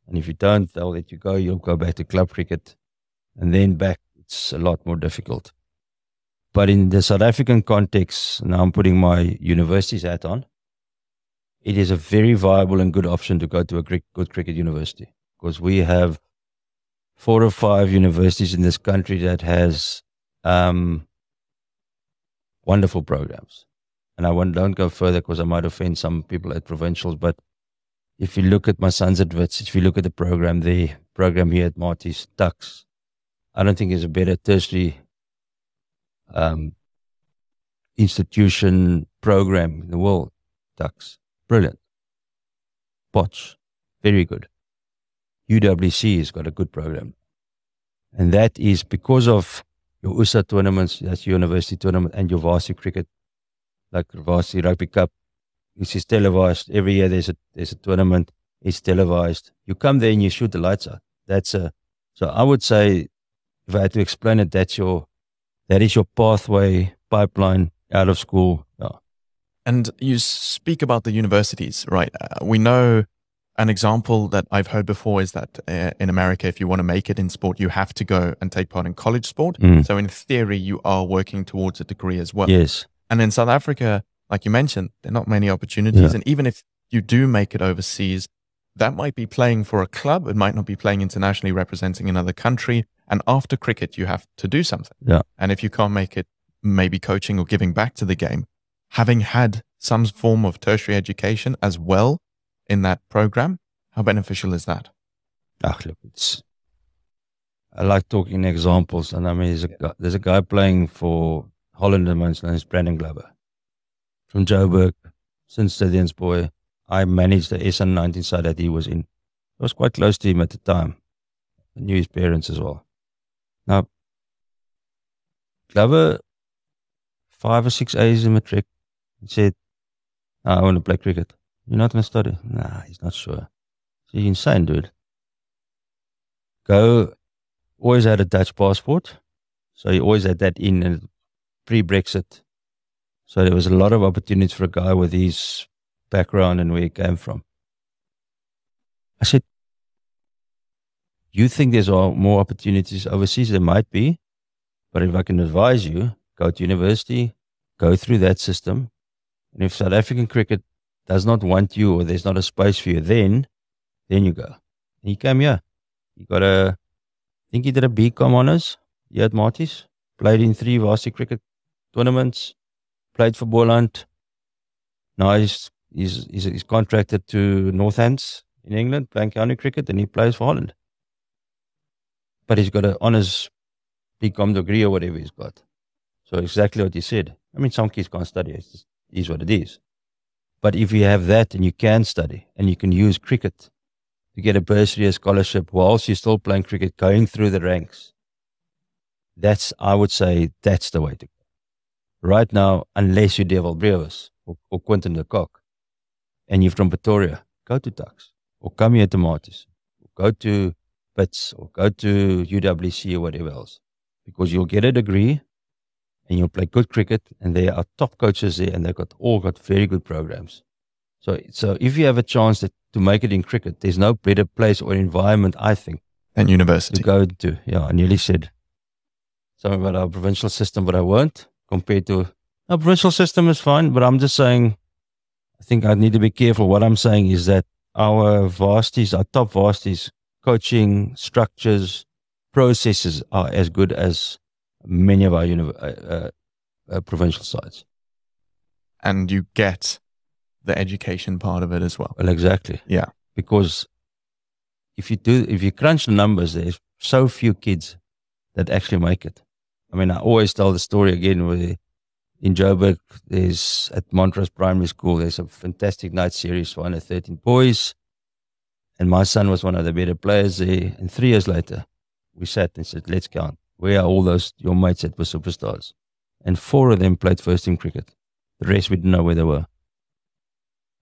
And 0.08 0.18
if 0.18 0.28
you 0.28 0.34
don't, 0.34 0.74
they'll 0.74 0.90
let 0.90 1.12
you 1.12 1.20
go. 1.20 1.36
You'll 1.36 1.58
go 1.58 1.78
back 1.78 1.94
to 1.96 2.04
club 2.04 2.32
cricket, 2.32 2.76
and 3.38 3.54
then 3.54 3.76
back. 3.76 4.00
It's 4.20 4.52
a 4.52 4.58
lot 4.58 4.84
more 4.84 4.96
difficult. 4.96 5.52
But 6.54 6.70
in 6.70 6.90
the 6.90 7.02
South 7.02 7.22
African 7.22 7.64
context, 7.64 8.46
now 8.46 8.62
I'm 8.62 8.72
putting 8.72 8.98
my 8.98 9.38
university's 9.40 10.04
hat 10.04 10.24
on. 10.24 10.46
It 11.62 11.78
is 11.78 11.90
a 11.90 11.96
very 11.96 12.34
viable 12.34 12.80
and 12.80 12.94
good 12.94 13.06
option 13.06 13.40
to 13.40 13.48
go 13.48 13.64
to 13.64 13.78
a 13.78 13.84
good 13.84 14.34
cricket 14.34 14.56
university 14.56 15.14
because 15.40 15.60
we 15.60 15.80
have 15.80 16.20
four 17.16 17.42
or 17.44 17.52
five 17.52 17.92
universities 17.92 18.54
in 18.54 18.62
this 18.62 18.78
country 18.78 19.18
that 19.20 19.42
has 19.42 20.04
um, 20.44 21.08
wonderful 22.66 23.02
programs. 23.02 23.66
And 24.18 24.28
I 24.28 24.32
won't, 24.32 24.54
don't 24.54 24.74
go 24.74 24.90
further 24.90 25.22
because 25.22 25.40
I 25.40 25.46
might 25.46 25.66
offend 25.66 25.98
some 25.98 26.22
people 26.24 26.54
at 26.54 26.66
provincials. 26.66 27.16
But 27.16 27.38
if 28.20 28.38
you 28.38 28.44
look 28.44 28.68
at 28.68 28.80
my 28.80 28.90
sons 28.90 29.20
at 29.20 29.34
if 29.34 29.74
you 29.74 29.82
look 29.82 29.98
at 29.98 30.04
the 30.04 30.12
program, 30.12 30.60
the 30.60 30.92
program 31.16 31.52
here 31.52 31.66
at 31.66 31.76
Maties 31.76 32.28
Tuks, 32.38 32.86
I 33.56 33.64
don't 33.64 33.78
think 33.78 33.90
there's 33.90 34.04
a 34.04 34.10
better 34.10 34.36
tertiary 34.36 35.00
um, 36.34 36.74
institution 37.98 39.08
program 39.22 39.82
in 39.84 39.92
the 39.92 39.98
world. 39.98 40.32
Tuks. 40.78 41.20
brilliant. 41.48 41.80
Potch, 43.12 43.58
very 44.02 44.26
good. 44.26 44.48
UWC 45.50 46.18
has 46.18 46.32
got 46.32 46.48
a 46.48 46.52
good 46.52 46.72
program. 46.72 47.14
And 48.12 48.32
that 48.34 48.58
is 48.60 48.84
because 48.84 49.28
of 49.28 49.64
your 50.02 50.14
USSA 50.14 50.48
tournaments, 50.48 51.00
that's 51.00 51.26
your 51.26 51.34
university 51.34 51.78
tournament, 51.78 52.14
and 52.16 52.30
your 52.30 52.40
varsity 52.40 52.74
cricket, 52.74 53.08
like 53.92 54.12
varsity 54.12 54.62
rugby 54.62 54.88
cup, 54.88 55.12
which 55.76 55.96
is 55.96 56.06
televised. 56.06 56.72
Every 56.72 56.94
year 56.94 57.08
there's 57.08 57.30
a 57.30 57.36
there's 57.54 57.72
a 57.72 57.76
tournament, 57.76 58.32
it's 58.62 58.82
televised. 58.82 59.52
You 59.66 59.76
come 59.76 60.00
there 60.00 60.12
and 60.12 60.22
you 60.22 60.30
shoot 60.30 60.52
the 60.52 60.60
lights 60.60 60.88
out. 60.88 61.00
That's 61.28 61.54
a 61.54 61.72
so 62.14 62.28
I 62.28 62.44
would 62.44 62.62
say 62.62 63.08
if 63.68 63.76
I 63.76 63.82
had 63.82 63.94
to 63.94 64.02
explain 64.02 64.40
it, 64.40 64.52
that's 64.52 64.78
your 64.78 65.08
that 65.74 65.82
is 65.82 65.96
your 65.96 66.06
pathway 66.16 66.94
pipeline 67.10 67.72
out 67.92 68.08
of 68.08 68.20
school. 68.20 68.68
Yeah. 68.80 68.90
And 69.66 69.90
you 70.00 70.20
speak 70.20 70.84
about 70.84 71.04
the 71.04 71.12
universities, 71.12 71.84
right? 71.90 72.12
Uh, 72.22 72.46
we 72.46 72.60
know 72.60 73.06
an 73.58 73.70
example 73.70 74.28
that 74.28 74.46
I've 74.52 74.68
heard 74.68 74.86
before 74.86 75.20
is 75.20 75.32
that 75.32 75.58
uh, 75.68 75.90
in 76.00 76.10
America, 76.12 76.48
if 76.48 76.60
you 76.60 76.68
want 76.68 76.80
to 76.80 76.84
make 76.84 77.10
it 77.10 77.18
in 77.18 77.28
sport, 77.28 77.60
you 77.60 77.70
have 77.70 77.92
to 77.96 78.04
go 78.04 78.36
and 78.40 78.52
take 78.52 78.70
part 78.70 78.86
in 78.86 78.94
college 78.94 79.26
sport. 79.26 79.58
Mm. 79.60 79.84
So 79.84 79.98
in 79.98 80.08
theory, 80.08 80.58
you 80.58 80.80
are 80.86 81.06
working 81.06 81.44
towards 81.44 81.82
a 81.82 81.84
degree 81.84 82.20
as 82.20 82.36
well. 82.36 82.52
Yes. 82.52 82.86
And 83.10 83.20
in 83.20 83.32
South 83.32 83.50
Africa, 83.50 84.04
like 84.30 84.46
you 84.46 84.52
mentioned, 84.52 84.92
there 85.02 85.10
are 85.10 85.14
not 85.14 85.28
many 85.28 85.50
opportunities. 85.50 86.02
Yeah. 86.02 86.14
And 86.14 86.28
even 86.28 86.46
if 86.46 86.62
you 86.92 87.02
do 87.02 87.26
make 87.26 87.56
it 87.56 87.64
overseas, 87.64 88.28
that 88.76 88.96
might 88.96 89.16
be 89.16 89.26
playing 89.26 89.64
for 89.64 89.82
a 89.82 89.88
club. 89.88 90.28
It 90.28 90.36
might 90.36 90.54
not 90.54 90.66
be 90.66 90.76
playing 90.76 91.02
internationally, 91.02 91.52
representing 91.52 92.10
another 92.10 92.34
country. 92.34 92.86
And 93.08 93.22
after 93.28 93.58
cricket, 93.58 93.98
you 93.98 94.06
have 94.06 94.26
to 94.38 94.48
do 94.48 94.64
something. 94.64 94.98
Yeah. 95.06 95.22
And 95.38 95.52
if 95.52 95.62
you 95.64 95.70
can't 95.70 95.94
make 95.94 96.18
it, 96.18 96.28
maybe 96.62 97.00
coaching 97.00 97.38
or 97.40 97.46
giving 97.46 97.74
back 97.74 97.94
to 97.96 98.06
the 98.06 98.16
game, 98.16 98.46
having 98.92 99.22
had 99.22 99.62
some 99.78 100.06
form 100.06 100.46
of 100.46 100.60
tertiary 100.60 100.96
education 100.96 101.56
as 101.62 101.78
well 101.78 102.20
in 102.68 102.82
that 102.84 103.02
program, 103.10 103.60
how 103.92 104.04
beneficial 104.04 104.54
is 104.54 104.66
that? 104.66 104.90
Ah, 105.64 105.78
look, 105.86 105.98
it's. 106.04 106.42
I 107.76 107.84
like 107.84 108.08
talking 108.08 108.46
examples, 108.46 109.14
and 109.14 109.28
I 109.28 109.34
mean, 109.34 109.48
there's 109.48 109.64
a 109.64 109.68
guy, 109.68 109.94
there's 109.98 110.14
a 110.14 110.20
guy 110.20 110.42
playing 110.42 110.88
for 110.88 111.46
Holland 111.76 112.08
and 112.08 112.22
his 112.22 112.44
name 112.44 112.54
is 112.54 112.64
Brandon 112.64 112.98
Glover 112.98 113.32
from 114.28 114.46
Joburg, 114.46 114.94
St 115.48 115.70
Stithians 115.70 116.16
boy. 116.16 116.50
I 116.88 117.06
managed 117.06 117.50
the 117.50 117.58
SN19 117.58 118.24
side 118.24 118.46
that 118.46 118.60
he 118.60 118.70
was 118.70 118.88
in. 118.88 119.08
I 119.60 119.64
was 119.64 119.74
quite 119.74 119.94
close 119.94 120.18
to 120.20 120.30
him 120.30 120.42
at 120.42 120.52
the 120.52 120.58
time. 120.60 120.98
I 121.76 121.80
knew 121.80 121.96
his 121.96 122.08
parents 122.08 122.50
as 122.50 122.60
well. 122.60 122.86
Now, 123.66 123.88
Glover, 125.72 126.20
five 127.30 127.66
or 127.66 127.70
six 127.70 127.96
A's 127.96 128.26
in 128.26 128.34
matric, 128.34 128.66
said, 129.26 129.56
"Ah, 130.46 130.60
I 130.60 130.62
want 130.62 130.76
to 130.76 130.82
play 130.82 130.98
cricket. 130.98 131.34
You're 131.66 131.78
not 131.78 131.92
going 131.92 132.02
to 132.02 132.06
study? 132.06 132.38
Nah, 132.44 132.82
he's 132.82 133.02
not 133.02 133.14
sure. 133.14 133.50
You're 134.12 134.28
insane, 134.28 134.66
dude. 134.66 134.92
Go, 136.66 137.14
always 137.80 138.04
had 138.04 138.22
a 138.22 138.26
Dutch 138.26 138.56
passport. 138.56 139.18
So 139.74 139.92
he 139.92 140.00
always 140.00 140.24
had 140.24 140.40
that 140.40 140.58
in 140.60 140.84
and 140.84 141.10
pre-Brexit. 141.66 142.42
So 143.26 143.44
there 143.44 143.56
was 143.56 143.68
a 143.68 143.76
lot 143.76 143.94
of 143.94 144.04
opportunities 144.04 144.54
for 144.54 144.66
a 144.66 144.68
guy 144.68 144.94
with 144.94 145.12
his 145.12 145.68
background 146.10 146.62
and 146.62 146.72
where 146.72 146.84
he 146.84 146.90
came 146.90 147.16
from. 147.16 147.44
I 149.20 149.26
said, 149.26 149.44
you 151.42 151.48
think 151.48 151.74
there's 151.74 151.90
more 151.90 152.40
opportunities 152.40 153.08
overseas? 153.08 153.50
There 153.50 153.60
might 153.60 153.90
be. 153.90 154.20
But 154.92 155.02
if 155.02 155.16
I 155.16 155.24
can 155.24 155.40
advise 155.40 155.88
you, 155.88 156.16
go 156.38 156.52
to 156.52 156.64
university, 156.64 157.34
go 157.80 157.96
through 157.96 158.20
that 158.20 158.40
system. 158.40 158.92
And 159.54 159.64
if 159.64 159.74
South 159.74 159.94
African 159.94 160.28
cricket 160.28 160.62
does 161.08 161.26
not 161.26 161.44
want 161.44 161.76
you 161.76 161.96
or 161.96 162.04
there's 162.04 162.26
not 162.26 162.38
a 162.38 162.44
space 162.44 162.78
for 162.78 162.90
you, 162.90 163.02
then, 163.02 163.48
then 164.10 164.24
you 164.24 164.32
go. 164.32 164.46
And 164.46 165.10
he 165.10 165.16
came 165.16 165.40
here. 165.40 165.62
He 166.16 166.26
got 166.26 166.44
a, 166.44 166.78
I 166.78 167.48
think 167.52 167.66
he 167.66 167.72
did 167.72 167.84
a 167.84 167.90
BCom 167.90 168.34
honors 168.34 168.78
here 169.10 169.26
at 169.26 169.32
Maties, 169.32 169.86
played 170.20 170.42
in 170.42 170.54
three 170.54 170.78
varsity 170.78 171.12
cricket 171.12 171.42
tournaments, 171.96 172.54
played 173.16 173.36
for 173.36 173.46
Boland. 173.46 174.06
Now 175.18 175.36
he's, 175.36 175.72
he's, 175.94 176.28
he's, 176.32 176.44
he's 176.44 176.64
contracted 176.64 177.28
to 177.30 177.72
Northants 177.72 178.44
in 178.64 178.78
England, 178.78 179.10
playing 179.10 179.32
county 179.32 179.56
cricket, 179.56 179.90
and 179.90 180.00
he 180.00 180.06
plays 180.06 180.36
for 180.36 180.46
Holland. 180.46 180.74
But 182.54 182.60
he's 182.60 182.70
got 182.70 182.86
an 182.86 182.98
honors 183.02 183.50
BCom 184.22 184.54
degree 184.54 184.84
or 184.84 184.92
whatever 184.92 185.18
he's 185.18 185.32
got. 185.32 185.64
So 186.24 186.38
exactly 186.38 186.84
what 186.84 186.94
you 186.94 187.02
said. 187.02 187.36
I 187.56 187.60
mean, 187.60 187.72
some 187.72 187.90
kids 187.90 188.08
can't 188.08 188.28
study. 188.28 188.52
It's 188.52 188.72
just, 188.72 188.86
it 189.10 189.22
is 189.22 189.28
what 189.28 189.42
it 189.42 189.50
is. 189.50 189.80
But 190.62 190.76
if 190.76 190.92
you 190.92 191.04
have 191.04 191.26
that 191.26 191.56
and 191.56 191.66
you 191.66 191.72
can 191.72 192.04
study 192.04 192.46
and 192.56 192.70
you 192.70 192.76
can 192.76 192.92
use 192.92 193.18
cricket 193.18 193.72
to 194.36 194.42
get 194.44 194.56
a 194.56 194.62
bursary, 194.62 195.08
a 195.08 195.14
scholarship, 195.14 195.74
whilst 195.74 196.08
you're 196.08 196.14
still 196.14 196.38
playing 196.38 196.62
cricket, 196.62 196.96
going 196.96 197.26
through 197.26 197.50
the 197.50 197.60
ranks, 197.60 198.14
that's, 199.36 199.74
I 199.80 199.96
would 199.96 200.12
say, 200.12 200.52
that's 200.62 200.92
the 200.92 201.02
way 201.02 201.16
to 201.16 201.26
go. 201.26 201.32
Right 202.22 202.54
now, 202.54 202.84
unless 202.96 203.40
you're 203.40 203.46
Dewald 203.46 203.80
Brevis 203.80 204.30
or, 204.46 204.58
or 204.70 204.80
Quinton 204.80 205.14
de 205.14 205.24
Kock 205.24 205.60
and 206.48 206.64
you're 206.64 206.70
from 206.70 206.92
Pretoria, 206.92 207.46
go 207.66 207.80
to 207.80 207.90
Tuks 207.90 208.32
or 208.60 208.70
come 208.70 208.94
here 208.94 209.08
to 209.08 209.18
Maties 209.18 209.66
or 210.04 210.10
go 210.16 210.30
to 210.30 210.76
Wits 211.16 211.54
or 211.54 211.70
go 211.74 211.90
to 211.90 212.44
UWC 212.44 213.16
or 213.16 213.20
whatever 213.22 213.50
else 213.50 213.80
because 214.26 214.52
you'll 214.52 214.66
get 214.66 214.86
a 214.86 214.92
degree 214.92 215.42
and 216.28 216.40
you'll 216.40 216.50
play 216.50 216.66
good 216.66 216.90
cricket 216.90 217.22
and 217.40 217.56
there 217.56 217.74
are 217.74 217.86
top 217.98 218.18
coaches 218.18 218.58
there 218.58 218.72
and 218.74 218.86
they've 218.86 218.96
got 218.96 219.14
all 219.20 219.40
got 219.40 219.60
very 219.60 219.86
good 219.86 220.04
programs. 220.04 220.64
So, 221.20 221.40
so 221.52 221.78
if 221.80 221.98
you 221.98 222.06
have 222.06 222.18
a 222.18 222.24
chance 222.24 222.60
that, 222.62 222.74
to 222.94 223.00
make 223.00 223.24
it 223.24 223.34
in 223.34 223.44
cricket, 223.44 223.80
there's 223.80 223.98
no 223.98 224.14
better 224.14 224.46
place 224.46 224.82
or 224.82 224.94
environment, 224.94 225.56
I 225.58 225.74
think, 225.74 226.02
than 226.36 226.48
university. 226.48 226.98
to 226.98 227.04
go 227.04 227.26
to. 227.26 227.60
Yeah, 227.66 227.86
I 227.86 227.92
nearly 227.92 228.18
said 228.18 228.52
something 229.56 229.82
about 229.82 229.96
our 229.96 230.08
provincial 230.08 230.50
system, 230.50 230.86
but 230.86 230.96
I 230.96 231.02
won't 231.02 231.48
compared 231.68 232.06
to 232.08 232.28
our 232.70 232.78
provincial 232.78 233.12
system 233.12 233.50
is 233.50 233.60
fine, 233.60 233.92
but 233.92 234.04
I'm 234.04 234.20
just 234.20 234.36
saying, 234.36 234.78
I 235.60 235.64
think 235.64 235.86
I 235.86 235.96
need 235.96 236.14
to 236.14 236.20
be 236.20 236.30
careful. 236.30 236.70
What 236.70 236.84
I'm 236.84 236.96
saying 236.96 237.28
is 237.30 237.46
that 237.48 237.66
our 237.96 238.48
varsities, 238.48 239.14
our 239.14 239.26
top 239.26 239.52
varsities, 239.52 240.12
coaching 240.44 241.16
structures, 241.16 242.06
processes 242.54 243.24
are 243.32 243.50
as 243.52 243.70
good 243.70 243.92
as 243.92 244.38
many 244.86 245.26
of 245.26 245.34
our 245.34 245.44
uh, 245.44 245.86
uh, 245.86 246.30
uh, 246.92 247.02
provincial 247.02 247.44
sites. 247.44 247.86
and 249.04 249.30
you 249.30 249.46
get 249.54 250.00
the 250.64 250.78
education 250.78 251.40
part 251.40 251.62
of 251.62 251.72
it 251.72 251.82
as 251.82 252.00
well. 252.00 252.16
Well, 252.18 252.30
exactly. 252.30 252.82
Yeah. 252.88 253.06
Because 253.36 253.86
if 254.98 255.12
you 255.12 255.18
do, 255.18 255.46
if 255.50 255.62
you 255.62 255.72
crunch 255.72 256.06
the 256.06 256.14
numbers, 256.14 256.54
there's 256.54 256.80
so 257.00 257.28
few 257.28 257.54
kids 257.54 257.98
that 258.56 258.70
actually 258.70 259.00
make 259.00 259.26
it. 259.26 259.42
I 259.92 259.98
mean, 259.98 260.10
I 260.10 260.20
always 260.20 260.54
tell 260.54 260.72
the 260.72 260.80
story 260.80 261.12
again 261.12 261.46
where 261.46 261.76
in 262.42 262.56
Joburg, 262.56 262.98
there's 263.28 263.92
at 263.94 264.12
Montrose 264.12 264.50
Primary 264.50 264.88
School, 264.88 265.18
there's 265.18 265.40
a 265.40 265.46
fantastic 265.46 266.14
night 266.14 266.34
series 266.34 266.72
for 266.72 266.86
under 266.86 267.00
13 267.00 267.36
boys. 267.44 267.94
And 269.00 269.10
my 269.10 269.24
son 269.24 269.50
was 269.50 269.64
one 269.64 269.76
of 269.76 269.86
the 269.86 269.94
better 269.94 270.16
players 270.16 270.58
there. 270.58 270.96
And 271.00 271.12
three 271.12 271.30
years 271.30 271.48
later, 271.48 271.86
we 272.36 272.46
sat 272.46 272.72
and 272.76 272.86
said, 272.86 273.10
let's 273.10 273.28
count. 273.28 273.58
Where 273.78 274.00
are 274.00 274.06
all 274.06 274.24
those, 274.24 274.54
your 274.58 274.76
mates 274.76 275.02
that 275.02 275.18
were 275.18 275.26
superstars? 275.26 275.94
And 276.46 276.60
four 276.60 276.92
of 276.92 277.00
them 277.00 277.18
played 277.18 277.42
first 277.42 277.66
team 277.66 277.78
cricket. 277.78 278.14
The 278.60 278.68
rest, 278.68 278.90
we 278.90 278.98
didn't 278.98 279.12
know 279.12 279.24
where 279.24 279.36
they 279.36 279.44
were. 279.44 279.66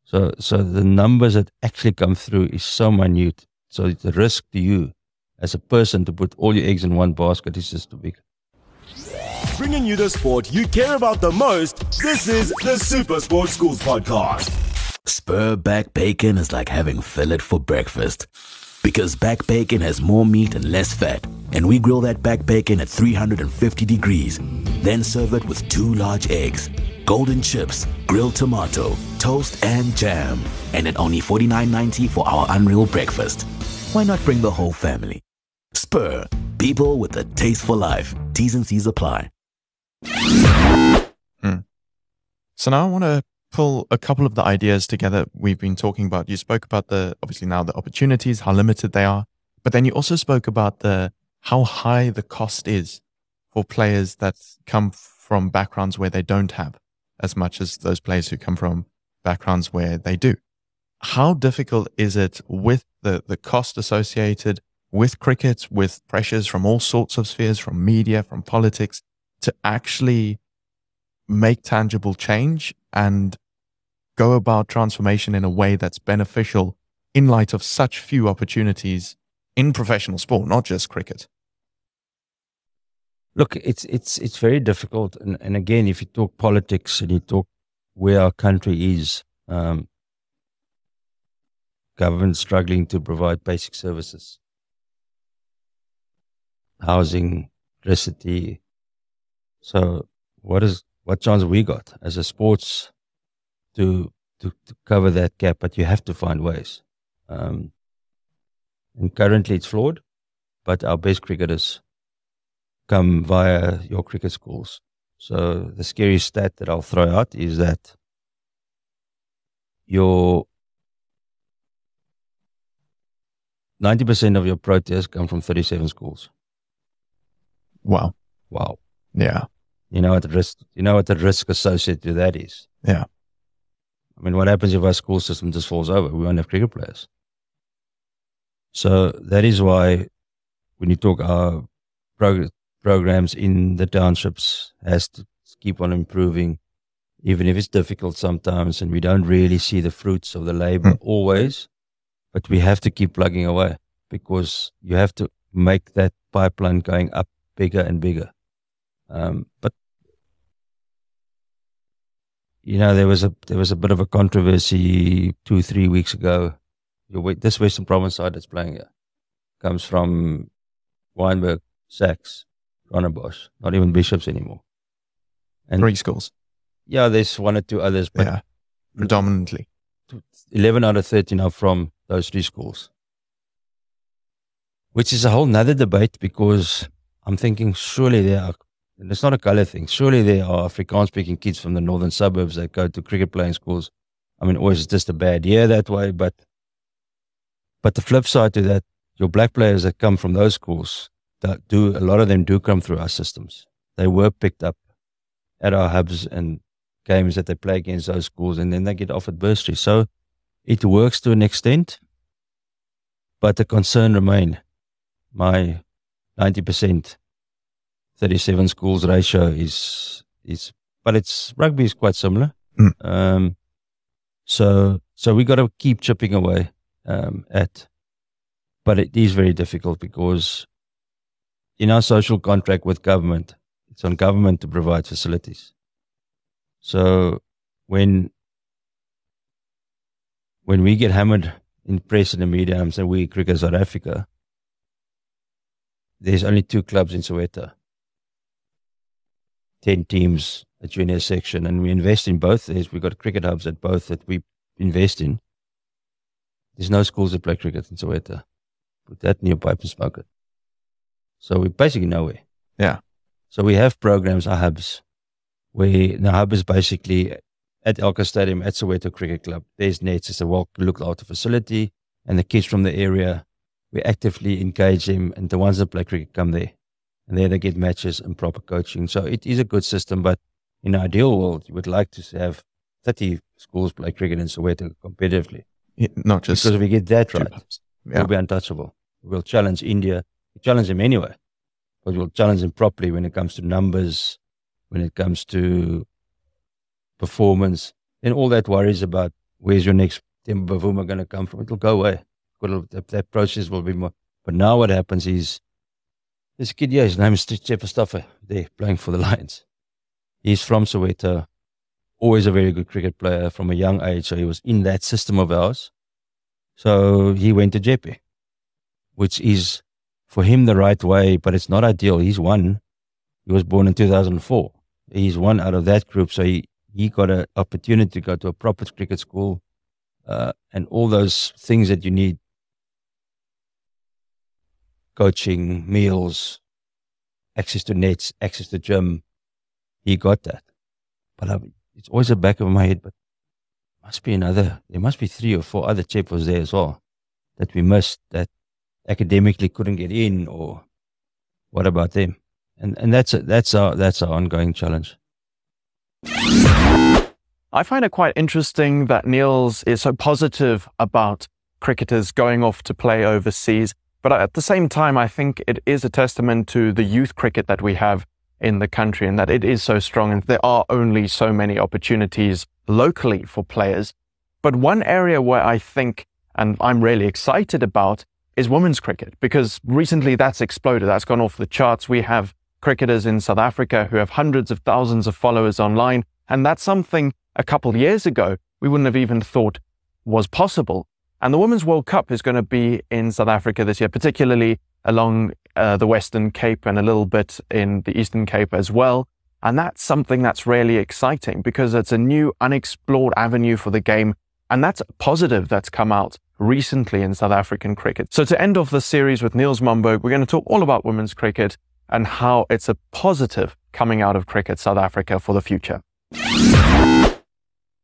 So, 0.05 0.31
so 0.39 0.57
the 0.57 0.83
numbers 0.83 1.35
that 1.35 1.51
actually 1.63 1.93
come 1.93 2.15
through 2.15 2.47
is 2.47 2.63
so 2.63 2.91
minute. 2.91 3.47
So 3.69 3.91
the 3.91 4.11
risk 4.11 4.45
to 4.51 4.59
you 4.59 4.93
as 5.39 5.53
a 5.53 5.59
person 5.59 6.05
to 6.05 6.13
put 6.13 6.35
all 6.37 6.55
your 6.55 6.67
eggs 6.67 6.83
in 6.83 6.95
one 6.95 7.13
basket 7.13 7.57
is 7.57 7.71
just 7.71 7.89
too 7.89 7.97
big. 7.97 8.17
Bringing 9.57 9.85
you 9.85 9.95
the 9.95 10.09
sport 10.09 10.51
you 10.51 10.67
care 10.67 10.95
about 10.95 11.21
the 11.21 11.31
most, 11.31 11.77
this 12.01 12.27
is 12.27 12.53
the 12.63 12.77
Super 12.77 13.19
Sports 13.19 13.53
Schools 13.53 13.79
Podcast. 13.79 14.60
Spur 15.11 15.57
back 15.57 15.93
bacon 15.93 16.37
is 16.37 16.53
like 16.53 16.69
having 16.69 17.01
fillet 17.01 17.39
for 17.39 17.59
breakfast. 17.59 18.27
Because 18.81 19.13
back 19.13 19.45
bacon 19.45 19.81
has 19.81 20.01
more 20.01 20.25
meat 20.25 20.55
and 20.55 20.63
less 20.63 20.93
fat, 20.93 21.27
and 21.51 21.67
we 21.67 21.79
grill 21.79 21.99
that 22.01 22.23
back 22.23 22.45
bacon 22.45 22.79
at 22.79 22.87
350 22.87 23.85
degrees. 23.85 24.39
Then 24.81 25.03
serve 25.03 25.33
it 25.33 25.43
with 25.43 25.67
two 25.67 25.95
large 25.95 26.31
eggs, 26.31 26.69
golden 27.03 27.41
chips, 27.41 27.87
grilled 28.07 28.35
tomato, 28.35 28.95
toast, 29.19 29.61
and 29.65 29.93
jam. 29.97 30.39
And 30.71 30.87
at 30.87 30.97
only 30.97 31.19
$49.90 31.19 32.09
for 32.09 32.25
our 32.25 32.45
unreal 32.47 32.85
breakfast. 32.85 33.41
Why 33.91 34.05
not 34.05 34.23
bring 34.23 34.39
the 34.39 34.51
whole 34.51 34.71
family? 34.71 35.19
Spur, 35.73 36.25
people 36.57 36.99
with 36.99 37.17
a 37.17 37.25
taste 37.25 37.65
for 37.65 37.75
life. 37.75 38.15
T's 38.33 38.55
and 38.55 38.65
C's 38.65 38.87
apply. 38.87 39.29
Hmm. 40.05 41.57
So 42.55 42.71
now 42.71 42.87
I 42.87 42.89
want 42.89 43.03
to 43.03 43.23
pull 43.51 43.87
a 43.91 43.97
couple 43.97 44.25
of 44.25 44.35
the 44.35 44.43
ideas 44.43 44.87
together 44.87 45.25
we've 45.33 45.59
been 45.59 45.75
talking 45.75 46.05
about. 46.05 46.29
You 46.29 46.37
spoke 46.37 46.65
about 46.65 46.87
the 46.87 47.15
obviously 47.21 47.47
now 47.47 47.63
the 47.63 47.75
opportunities, 47.75 48.41
how 48.41 48.53
limited 48.53 48.93
they 48.93 49.05
are, 49.05 49.25
but 49.63 49.73
then 49.73 49.85
you 49.85 49.91
also 49.91 50.15
spoke 50.15 50.47
about 50.47 50.79
the 50.79 51.13
how 51.41 51.63
high 51.63 52.09
the 52.09 52.23
cost 52.23 52.67
is 52.67 53.01
for 53.51 53.63
players 53.63 54.15
that 54.15 54.35
come 54.65 54.91
from 54.91 55.49
backgrounds 55.49 55.99
where 55.99 56.09
they 56.09 56.21
don't 56.21 56.53
have 56.53 56.79
as 57.21 57.35
much 57.35 57.61
as 57.61 57.77
those 57.77 57.99
players 57.99 58.29
who 58.29 58.37
come 58.37 58.55
from 58.55 58.85
backgrounds 59.23 59.71
where 59.71 59.97
they 59.97 60.15
do. 60.15 60.35
How 61.03 61.33
difficult 61.33 61.87
is 61.97 62.15
it 62.15 62.41
with 62.47 62.85
the, 63.01 63.23
the 63.27 63.37
cost 63.37 63.77
associated 63.77 64.59
with 64.91 65.19
cricket, 65.19 65.67
with 65.71 66.01
pressures 66.07 66.47
from 66.47 66.65
all 66.65 66.79
sorts 66.79 67.17
of 67.17 67.27
spheres, 67.27 67.59
from 67.59 67.83
media, 67.83 68.23
from 68.23 68.43
politics, 68.43 69.01
to 69.41 69.53
actually 69.63 70.39
make 71.27 71.63
tangible 71.63 72.13
change 72.13 72.75
and 72.93 73.37
go 74.21 74.33
about 74.33 74.67
transformation 74.67 75.33
in 75.33 75.43
a 75.43 75.49
way 75.49 75.75
that's 75.75 75.97
beneficial 75.97 76.77
in 77.15 77.25
light 77.27 77.53
of 77.55 77.63
such 77.63 77.97
few 77.99 78.27
opportunities 78.27 79.15
in 79.55 79.73
professional 79.73 80.19
sport, 80.19 80.47
not 80.47 80.63
just 80.63 80.89
cricket. 80.89 81.27
Look, 83.33 83.55
it's 83.55 83.83
it's 83.85 84.19
it's 84.25 84.37
very 84.37 84.59
difficult, 84.59 85.15
and, 85.21 85.37
and 85.45 85.55
again, 85.55 85.87
if 85.87 86.01
you 86.01 86.07
talk 86.19 86.37
politics 86.37 87.01
and 87.01 87.11
you 87.11 87.19
talk 87.19 87.47
where 87.95 88.19
our 88.21 88.33
country 88.45 88.75
is, 88.95 89.23
um, 89.47 89.87
government 91.97 92.37
struggling 92.37 92.85
to 92.87 92.99
provide 92.99 93.43
basic 93.43 93.73
services, 93.73 94.39
housing, 96.81 97.49
electricity. 97.83 98.61
So, 99.61 100.07
what 100.41 100.61
is 100.63 100.83
what 101.05 101.21
chance 101.21 101.43
we 101.43 101.63
got 101.63 101.93
as 102.01 102.17
a 102.17 102.23
sports 102.23 102.91
to 103.75 104.11
to, 104.39 104.51
to 104.65 104.75
cover 104.85 105.11
that 105.11 105.37
gap? 105.37 105.57
But 105.59 105.77
you 105.77 105.85
have 105.85 106.03
to 106.05 106.13
find 106.13 106.41
ways. 106.41 106.81
Um, 107.29 107.71
and 108.97 109.15
currently, 109.15 109.55
it's 109.55 109.65
flawed, 109.65 110.01
but 110.65 110.83
our 110.83 110.97
best 110.97 111.21
cricketers 111.21 111.81
come 112.87 113.23
via 113.23 113.79
your 113.89 114.03
cricket 114.03 114.31
schools. 114.31 114.81
So 115.17 115.71
the 115.75 115.83
scary 115.83 116.17
stat 116.17 116.57
that 116.57 116.67
I'll 116.67 116.81
throw 116.81 117.07
out 117.09 117.35
is 117.35 117.57
that 117.57 117.95
your 119.85 120.47
90% 123.81 124.37
of 124.37 124.45
your 124.45 124.57
proteas 124.57 125.09
come 125.09 125.27
from 125.27 125.41
37 125.41 125.87
schools. 125.87 126.29
Wow. 127.83 128.13
Wow. 128.49 128.79
Yeah. 129.13 129.45
You 129.89 130.01
know 130.01 130.13
what 130.13 130.23
the 130.23 130.29
risk 130.29 130.59
you 130.75 130.83
know 130.83 130.95
what 130.95 131.05
the 131.05 131.15
risk 131.15 131.49
associated 131.49 132.05
with 132.05 132.15
that 132.15 132.35
is? 132.35 132.67
Yeah. 132.83 133.05
I 134.21 134.23
mean 134.23 134.37
what 134.37 134.47
happens 134.47 134.73
if 134.73 134.83
our 134.83 134.93
school 134.93 135.19
system 135.19 135.51
just 135.51 135.67
falls 135.67 135.89
over? 135.89 136.07
We 136.15 136.25
won't 136.25 136.37
have 136.37 136.47
cricket 136.47 136.71
players. 136.71 137.07
So 138.71 139.11
that 139.11 139.43
is 139.43 139.61
why 139.61 140.07
when 140.77 140.89
you 140.89 140.95
talk 140.95 141.19
our 141.19 141.65
prog- 142.17 142.51
programs 142.83 143.33
in 143.33 143.77
the 143.77 143.87
townships 143.87 144.73
has 144.85 145.07
to 145.09 145.25
keep 145.59 145.81
on 145.81 145.91
improving, 145.91 146.59
even 147.23 147.47
if 147.47 147.57
it's 147.57 147.67
difficult 147.67 148.15
sometimes 148.15 148.81
and 148.81 148.91
we 148.91 148.99
don't 148.99 149.23
really 149.23 149.57
see 149.57 149.81
the 149.81 149.91
fruits 149.91 150.35
of 150.35 150.45
the 150.45 150.53
labor 150.53 150.93
Mm. 150.93 150.97
always. 151.01 151.67
But 152.33 152.47
we 152.47 152.59
have 152.59 152.79
to 152.81 152.91
keep 152.91 153.13
plugging 153.13 153.45
away 153.45 153.77
because 154.09 154.71
you 154.81 154.95
have 154.95 155.13
to 155.15 155.29
make 155.51 155.93
that 155.93 156.13
pipeline 156.31 156.79
going 156.79 157.13
up 157.13 157.27
bigger 157.57 157.81
and 157.81 157.99
bigger. 157.99 158.31
Um, 159.09 159.47
but 159.61 159.73
you 162.63 162.77
know, 162.77 162.93
there 162.95 163.07
was 163.07 163.23
a 163.23 163.33
there 163.47 163.57
was 163.57 163.71
a 163.71 163.75
bit 163.75 163.91
of 163.91 163.99
a 163.99 164.05
controversy 164.05 165.35
two 165.45 165.61
three 165.61 165.87
weeks 165.87 166.13
ago. 166.13 166.53
Your, 167.09 167.33
this 167.35 167.59
Western 167.59 167.85
Province 167.85 168.15
side 168.15 168.33
that's 168.35 168.45
playing 168.45 168.73
here 168.73 168.89
comes 169.59 169.83
from 169.83 170.49
Wynberg, 171.17 171.59
SACS, 171.89 172.45
Rondebosch, 172.91 173.49
not 173.59 173.75
even 173.75 173.91
Bishops 173.91 174.27
anymore. 174.27 174.61
And 175.67 175.81
Three 175.81 175.95
schools. 175.95 176.31
yeah, 176.87 177.07
there's 177.09 177.39
one 177.39 177.57
or 177.57 177.61
two 177.61 177.81
others, 177.81 178.09
but 178.09 178.25
Yeah. 178.25 178.41
Predominantly. 178.95 179.67
11 180.51 180.83
out 180.83 180.97
of 180.97 181.05
13 181.05 181.39
are 181.39 181.49
from 181.49 181.91
those 182.07 182.29
three 182.29 182.41
schools. 182.41 182.89
Which 184.91 185.13
is 185.13 185.23
a 185.23 185.29
whole 185.29 185.45
nother 185.45 185.73
debate 185.73 186.17
because 186.19 186.89
I'm 187.25 187.37
thinking 187.37 187.73
surely 187.73 188.21
there 188.21 188.41
are, 188.41 188.53
and 189.01 189.11
it's 189.11 189.23
not 189.23 189.33
a 189.33 189.37
color 189.39 189.65
thing, 189.65 189.87
surely 189.87 190.21
there 190.21 190.45
are 190.45 190.69
Afrikaans 190.69 191.07
speaking 191.07 191.35
kids 191.35 191.59
from 191.59 191.73
the 191.73 191.81
northern 191.81 192.11
suburbs 192.11 192.53
that 192.55 192.71
go 192.71 192.87
to 192.87 193.01
cricket 193.01 193.31
playing 193.31 193.53
schools. 193.53 193.89
I 194.39 194.45
mean, 194.45 194.55
always 194.55 194.85
just 194.85 195.09
a 195.09 195.13
bad 195.13 195.43
year 195.43 195.65
that 195.65 195.89
way, 195.89 196.11
but 196.11 196.35
but 197.81 197.95
the 197.95 198.01
flip 198.01 198.27
side 198.27 198.53
to 198.53 198.61
that, 198.61 198.83
your 199.15 199.27
black 199.27 199.53
players 199.53 199.81
that 199.83 199.97
come 199.97 200.17
from 200.17 200.33
those 200.33 200.53
schools, 200.53 201.09
that 201.41 201.67
do 201.67 201.97
a 201.97 201.99
lot 201.99 202.19
of 202.19 202.27
them 202.27 202.43
do 202.43 202.59
come 202.59 202.79
through 202.79 202.99
our 202.99 203.09
systems. 203.09 203.65
They 203.97 204.05
were 204.05 204.29
picked 204.29 204.63
up 204.63 204.77
at 205.59 205.73
our 205.73 205.89
hubs 205.89 206.27
and 206.27 206.59
games 207.03 207.33
that 207.33 207.47
they 207.47 207.55
play 207.55 207.77
against 207.77 208.05
those 208.05 208.25
schools, 208.25 208.59
and 208.59 208.71
then 208.71 208.83
they 208.83 208.93
get 208.93 209.09
offered 209.09 209.39
bursaries. 209.39 209.79
So 209.79 210.05
it 210.63 210.85
works 210.85 211.19
to 211.21 211.31
an 211.31 211.41
extent, 211.41 211.99
but 213.39 213.55
the 213.55 213.65
concern 213.65 214.13
remain. 214.13 214.59
My 215.33 215.81
ninety 216.37 216.61
percent, 216.61 217.17
thirty-seven 218.21 218.67
schools 218.67 219.05
ratio 219.05 219.47
is 219.47 220.23
is, 220.45 220.71
but 221.03 221.15
it's 221.15 221.53
rugby 221.57 221.83
is 221.83 221.95
quite 221.95 222.15
similar. 222.15 222.53
Mm. 222.79 222.91
Um, 223.01 223.55
so 224.45 225.01
so 225.15 225.33
we 225.35 225.43
got 225.43 225.55
to 225.55 225.71
keep 225.79 226.01
chipping 226.01 226.33
away 226.33 226.69
um, 227.05 227.45
at, 227.49 227.87
but 228.85 228.99
it 228.99 229.17
is 229.17 229.33
very 229.33 229.53
difficult 229.53 229.99
because 229.99 230.67
in 231.79 231.89
our 231.89 232.03
social 232.03 232.39
contract 232.39 232.85
with 232.85 233.01
government, 233.01 233.55
it's 233.89 234.05
on 234.05 234.15
government 234.15 234.61
to 234.61 234.67
provide 234.67 235.07
facilities. 235.07 235.73
So 236.79 237.41
when 237.87 238.29
when 240.63 240.83
we 240.83 240.95
get 240.95 241.11
hammered 241.11 241.53
in 241.85 241.99
press 241.99 242.33
and 242.33 242.41
the 242.43 242.45
media, 242.45 242.79
I'm 242.79 242.91
saying 242.91 243.07
we 243.07 243.25
cricket 243.25 243.57
South 243.57 243.73
Africa, 243.73 244.27
there's 246.19 246.43
only 246.43 246.61
two 246.61 246.83
clubs 246.83 247.15
in 247.15 247.21
Soweto. 247.21 247.71
Ten 249.81 250.05
teams, 250.05 250.65
a 250.81 250.87
junior 250.87 251.19
section, 251.19 251.65
and 251.65 251.81
we 251.81 251.89
invest 251.89 252.27
in 252.27 252.37
both. 252.37 252.67
There's 252.67 252.91
we've 252.91 253.01
got 253.01 253.17
cricket 253.17 253.43
hubs 253.43 253.65
at 253.65 253.81
both 253.81 254.07
that 254.07 254.27
we 254.27 254.43
invest 254.77 255.21
in. 255.21 255.39
There's 256.77 256.89
no 256.89 257.03
schools 257.03 257.31
that 257.31 257.43
play 257.43 257.55
cricket 257.55 257.89
in 257.89 257.97
Soweto. 257.97 258.43
Put 259.07 259.19
that 259.21 259.41
in 259.41 259.47
your 259.47 259.57
pipe 259.57 259.81
and 259.81 259.89
smoke 259.89 260.19
it. 260.19 260.25
So 261.39 261.59
we're 261.59 261.69
basically 261.69 262.07
nowhere. 262.07 262.39
Yeah. 262.77 262.99
So 263.49 263.63
we 263.63 263.73
have 263.75 263.99
programs, 263.99 264.47
our 264.47 264.57
hubs, 264.57 265.01
where 265.71 266.17
the 266.17 266.31
hub 266.31 266.53
is 266.53 266.63
basically 266.63 267.35
at 267.83 267.97
Elkah 267.97 268.25
Stadium 268.25 268.61
at 268.61 268.73
Soweto 268.73 269.11
Cricket 269.11 269.43
Club. 269.43 269.63
There's 269.77 270.01
nets, 270.01 270.29
it's 270.29 270.41
a 270.41 270.47
well 270.47 270.69
looked 270.77 271.01
after 271.01 271.25
facility, 271.25 271.91
and 272.25 272.37
the 272.37 272.43
kids 272.43 272.65
from 272.65 272.83
the 272.83 272.93
area, 272.93 273.45
we 273.91 274.01
actively 274.03 274.61
engage 274.61 275.05
them, 275.05 275.33
and 275.35 275.49
the 275.49 275.57
ones 275.57 275.79
that 275.79 275.87
play 275.87 276.03
cricket 276.03 276.33
come 276.33 276.51
there. 276.51 276.71
And 277.31 277.37
there 277.39 277.47
they 277.47 277.59
get 277.59 277.77
matches 277.77 278.19
and 278.19 278.37
proper 278.37 278.59
coaching. 278.59 279.07
So 279.07 279.23
it 279.25 279.47
is 279.47 279.57
a 279.57 279.63
good 279.63 279.85
system, 279.85 280.21
but 280.21 280.37
in 280.83 280.95
an 280.95 280.99
ideal 281.01 281.39
world, 281.39 281.63
you 281.65 281.73
would 281.73 281.87
like 281.87 282.11
to 282.11 282.37
have 282.37 282.61
30 283.05 283.39
schools 283.55 283.93
play 283.93 284.11
cricket 284.11 284.37
in 284.37 284.47
Soweto 284.47 284.91
competitively. 285.01 285.63
Yeah, 285.95 286.09
Not 286.17 286.43
just 286.43 286.61
Because 286.61 286.75
if 286.75 286.81
we 286.81 286.89
get 286.89 287.05
that 287.05 287.33
right, 287.33 287.49
hubs. 287.53 287.79
we'll 288.05 288.27
be 288.27 288.35
untouchable. 288.35 288.93
We'll 289.23 289.43
challenge 289.43 289.81
India. 289.81 290.25
We 290.55 290.59
challenge 290.59 290.89
them 290.89 290.99
anyway, 290.99 291.33
but 292.03 292.15
we'll 292.15 292.27
challenge 292.31 292.59
them 292.59 292.71
properly 292.71 293.11
when 293.11 293.23
it 293.23 293.33
comes 293.33 293.55
to 293.55 293.61
numbers, 293.61 294.37
when 294.89 294.99
it 295.01 295.15
comes 295.15 295.45
to 295.45 296.05
performance, 297.17 297.93
and 298.23 298.33
all 298.33 298.49
that 298.49 298.67
worries 298.67 299.01
about 299.01 299.31
where's 299.59 299.85
your 299.85 299.93
next 299.93 300.21
Temba 300.45 300.65
Bavuma 300.67 301.07
going 301.07 301.19
to 301.19 301.25
come 301.25 301.45
from. 301.47 301.61
It'll 301.61 301.77
go 301.77 301.93
away. 301.99 302.23
It'll- 302.61 302.87
That, 302.91 303.07
that 303.07 303.31
process 303.31 303.69
will 303.69 303.83
be 303.83 303.93
more. 303.93 304.11
But 304.43 304.53
now 304.55 304.77
what 304.79 304.89
happens 304.89 305.25
is 305.27 305.61
This 306.61 306.73
kid, 306.73 306.93
yeah, 306.93 307.05
his 307.05 307.17
name 307.17 307.33
is 307.33 307.43
Stoffer. 307.43 308.23
There, 308.47 308.67
playing 308.77 308.97
for 308.97 309.09
the 309.09 309.17
Lions. 309.17 309.65
He's 310.43 310.61
from 310.61 310.85
Soweto. 310.85 311.47
Always 312.19 312.45
a 312.45 312.51
very 312.51 312.71
good 312.71 312.87
cricket 312.87 313.17
player 313.17 313.49
from 313.49 313.71
a 313.71 313.73
young 313.73 313.99
age. 314.03 314.27
So 314.27 314.35
he 314.35 314.45
was 314.45 314.61
in 314.63 314.83
that 314.83 315.01
system 315.01 315.39
of 315.39 315.51
ours. 315.51 315.89
So 316.75 317.33
he 317.33 317.51
went 317.51 317.73
to 317.73 317.79
Jeppe, 317.79 318.19
which 319.15 319.41
is 319.41 319.81
for 320.27 320.43
him 320.43 320.65
the 320.65 320.75
right 320.75 321.03
way, 321.03 321.35
but 321.35 321.55
it's 321.55 321.67
not 321.67 321.83
ideal. 321.83 322.19
He's 322.19 322.39
one. 322.39 322.79
He 323.47 323.53
was 323.53 323.63
born 323.63 323.87
in 323.87 323.95
2004. 323.95 324.71
He's 325.11 325.39
one 325.39 325.59
out 325.59 325.73
of 325.73 325.85
that 325.85 326.05
group. 326.05 326.31
So 326.31 326.43
he, 326.43 326.65
he 326.93 327.09
got 327.09 327.31
an 327.31 327.47
opportunity 327.55 328.21
to 328.21 328.21
go 328.21 328.35
to 328.35 328.49
a 328.49 328.53
proper 328.53 328.85
cricket 328.85 329.19
school 329.19 329.63
uh, 330.27 330.53
and 330.71 330.87
all 330.91 331.07
those 331.07 331.53
things 331.57 331.89
that 331.89 332.05
you 332.05 332.11
need 332.11 332.37
coaching, 335.21 335.83
meals, 335.85 336.59
access 337.55 337.83
to 337.83 337.93
nets, 337.93 338.33
access 338.41 338.69
to 338.69 338.79
gym. 338.79 339.21
He 340.03 340.17
got 340.17 340.41
that. 340.43 340.63
But 341.37 341.49
I, 341.51 341.59
it's 341.95 342.09
always 342.09 342.29
the 342.29 342.35
back 342.35 342.59
of 342.59 342.69
my 342.69 342.87
head, 342.87 343.03
but 343.03 343.13
must 344.03 344.23
be 344.23 344.33
another, 344.33 344.81
there 344.89 344.99
must 344.99 345.19
be 345.19 345.27
three 345.27 345.55
or 345.55 345.61
four 345.61 345.87
other 345.87 346.01
chapels 346.01 346.47
there 346.47 346.59
as 346.59 346.73
well 346.73 347.03
that 347.57 347.71
we 347.75 347.83
missed 347.83 348.19
that 348.31 348.49
academically 349.07 349.69
couldn't 349.69 349.97
get 349.97 350.11
in 350.11 350.47
or 350.47 350.83
what 351.69 351.85
about 351.85 352.13
them? 352.13 352.37
And, 352.79 352.97
and 352.97 353.13
that's, 353.13 353.35
a, 353.35 353.43
that's 353.43 353.75
our, 353.75 353.93
that's 353.93 354.23
our 354.23 354.33
ongoing 354.33 354.73
challenge. 354.73 355.17
I 356.25 357.83
find 357.83 358.03
it 358.03 358.09
quite 358.11 358.33
interesting 358.35 359.05
that 359.05 359.27
Niels 359.27 359.83
is 359.83 360.01
so 360.01 360.13
positive 360.13 360.89
about 360.97 361.47
cricketers 361.79 362.31
going 362.31 362.63
off 362.63 362.81
to 362.83 362.95
play 362.95 363.23
overseas. 363.23 363.93
But 364.21 364.31
at 364.33 364.53
the 364.53 364.61
same 364.61 364.87
time, 364.87 365.17
I 365.17 365.27
think 365.27 365.63
it 365.67 365.79
is 365.85 366.05
a 366.05 366.09
testament 366.09 366.67
to 366.69 366.91
the 366.91 367.03
youth 367.03 367.35
cricket 367.35 367.67
that 367.67 367.81
we 367.81 367.95
have 367.95 368.25
in 368.59 368.79
the 368.79 368.87
country 368.87 369.27
and 369.27 369.39
that 369.39 369.49
it 369.49 369.63
is 369.63 369.81
so 369.81 369.97
strong 369.99 370.31
and 370.31 370.43
there 370.43 370.63
are 370.63 370.85
only 370.89 371.27
so 371.27 371.51
many 371.51 371.79
opportunities 371.79 372.67
locally 372.87 373.43
for 373.43 373.63
players. 373.63 374.13
But 374.61 374.75
one 374.75 375.01
area 375.03 375.41
where 375.41 375.65
I 375.65 375.79
think, 375.79 376.27
and 376.55 376.77
I'm 376.79 377.01
really 377.01 377.25
excited 377.25 377.81
about, 377.81 378.23
is 378.55 378.69
women's 378.69 378.99
cricket 378.99 379.33
because 379.39 379.79
recently 379.85 380.35
that's 380.35 380.61
exploded. 380.61 381.07
That's 381.07 381.25
gone 381.25 381.41
off 381.41 381.57
the 381.57 381.65
charts. 381.65 382.07
We 382.07 382.21
have 382.21 382.53
cricketers 382.81 383.25
in 383.25 383.39
South 383.39 383.57
Africa 383.57 384.07
who 384.11 384.17
have 384.17 384.31
hundreds 384.31 384.69
of 384.69 384.79
thousands 384.79 385.25
of 385.25 385.35
followers 385.35 385.79
online. 385.79 386.23
And 386.47 386.63
that's 386.65 386.83
something 386.83 387.33
a 387.55 387.63
couple 387.63 387.89
of 387.89 387.97
years 387.97 388.25
ago 388.25 388.57
we 388.79 388.89
wouldn't 388.89 389.05
have 389.05 389.15
even 389.15 389.41
thought 389.41 389.79
was 390.25 390.47
possible. 390.47 391.07
And 391.41 391.51
the 391.53 391.57
Women's 391.57 391.83
World 391.83 392.05
Cup 392.05 392.31
is 392.31 392.43
going 392.43 392.55
to 392.55 392.61
be 392.61 393.01
in 393.09 393.31
South 393.31 393.47
Africa 393.47 393.83
this 393.83 393.99
year, 393.99 394.09
particularly 394.09 394.79
along 395.05 395.53
uh, 395.75 395.97
the 395.97 396.05
Western 396.05 396.51
Cape 396.51 396.85
and 396.85 396.99
a 396.99 397.01
little 397.01 397.25
bit 397.25 397.59
in 397.71 398.01
the 398.01 398.17
Eastern 398.17 398.45
Cape 398.45 398.75
as 398.75 398.91
well. 398.91 399.27
And 399.63 399.77
that's 399.77 400.03
something 400.03 400.43
that's 400.43 400.67
really 400.67 400.97
exciting 400.97 401.63
because 401.63 401.95
it's 401.95 402.11
a 402.11 402.17
new 402.17 402.53
unexplored 402.61 403.33
avenue 403.35 403.75
for 403.75 403.89
the 403.89 403.99
game. 403.99 404.35
And 404.69 404.83
that's 404.83 405.01
positive 405.17 405.67
that's 405.67 405.89
come 405.89 406.11
out 406.11 406.37
recently 406.59 407.23
in 407.23 407.33
South 407.33 407.51
African 407.51 407.95
cricket. 407.95 408.31
So 408.31 408.45
to 408.45 408.61
end 408.61 408.77
off 408.77 408.91
the 408.91 409.01
series 409.01 409.41
with 409.41 409.55
Niels 409.55 409.81
Momberg, 409.81 410.21
we're 410.21 410.29
going 410.29 410.41
to 410.41 410.47
talk 410.47 410.63
all 410.67 410.83
about 410.83 411.03
women's 411.05 411.33
cricket 411.33 411.75
and 412.07 412.27
how 412.27 412.67
it's 412.69 412.87
a 412.87 412.95
positive 413.11 413.75
coming 413.93 414.21
out 414.21 414.35
of 414.35 414.45
cricket 414.45 414.77
South 414.77 414.97
Africa 414.97 415.39
for 415.39 415.53
the 415.53 415.61
future. 415.61 416.01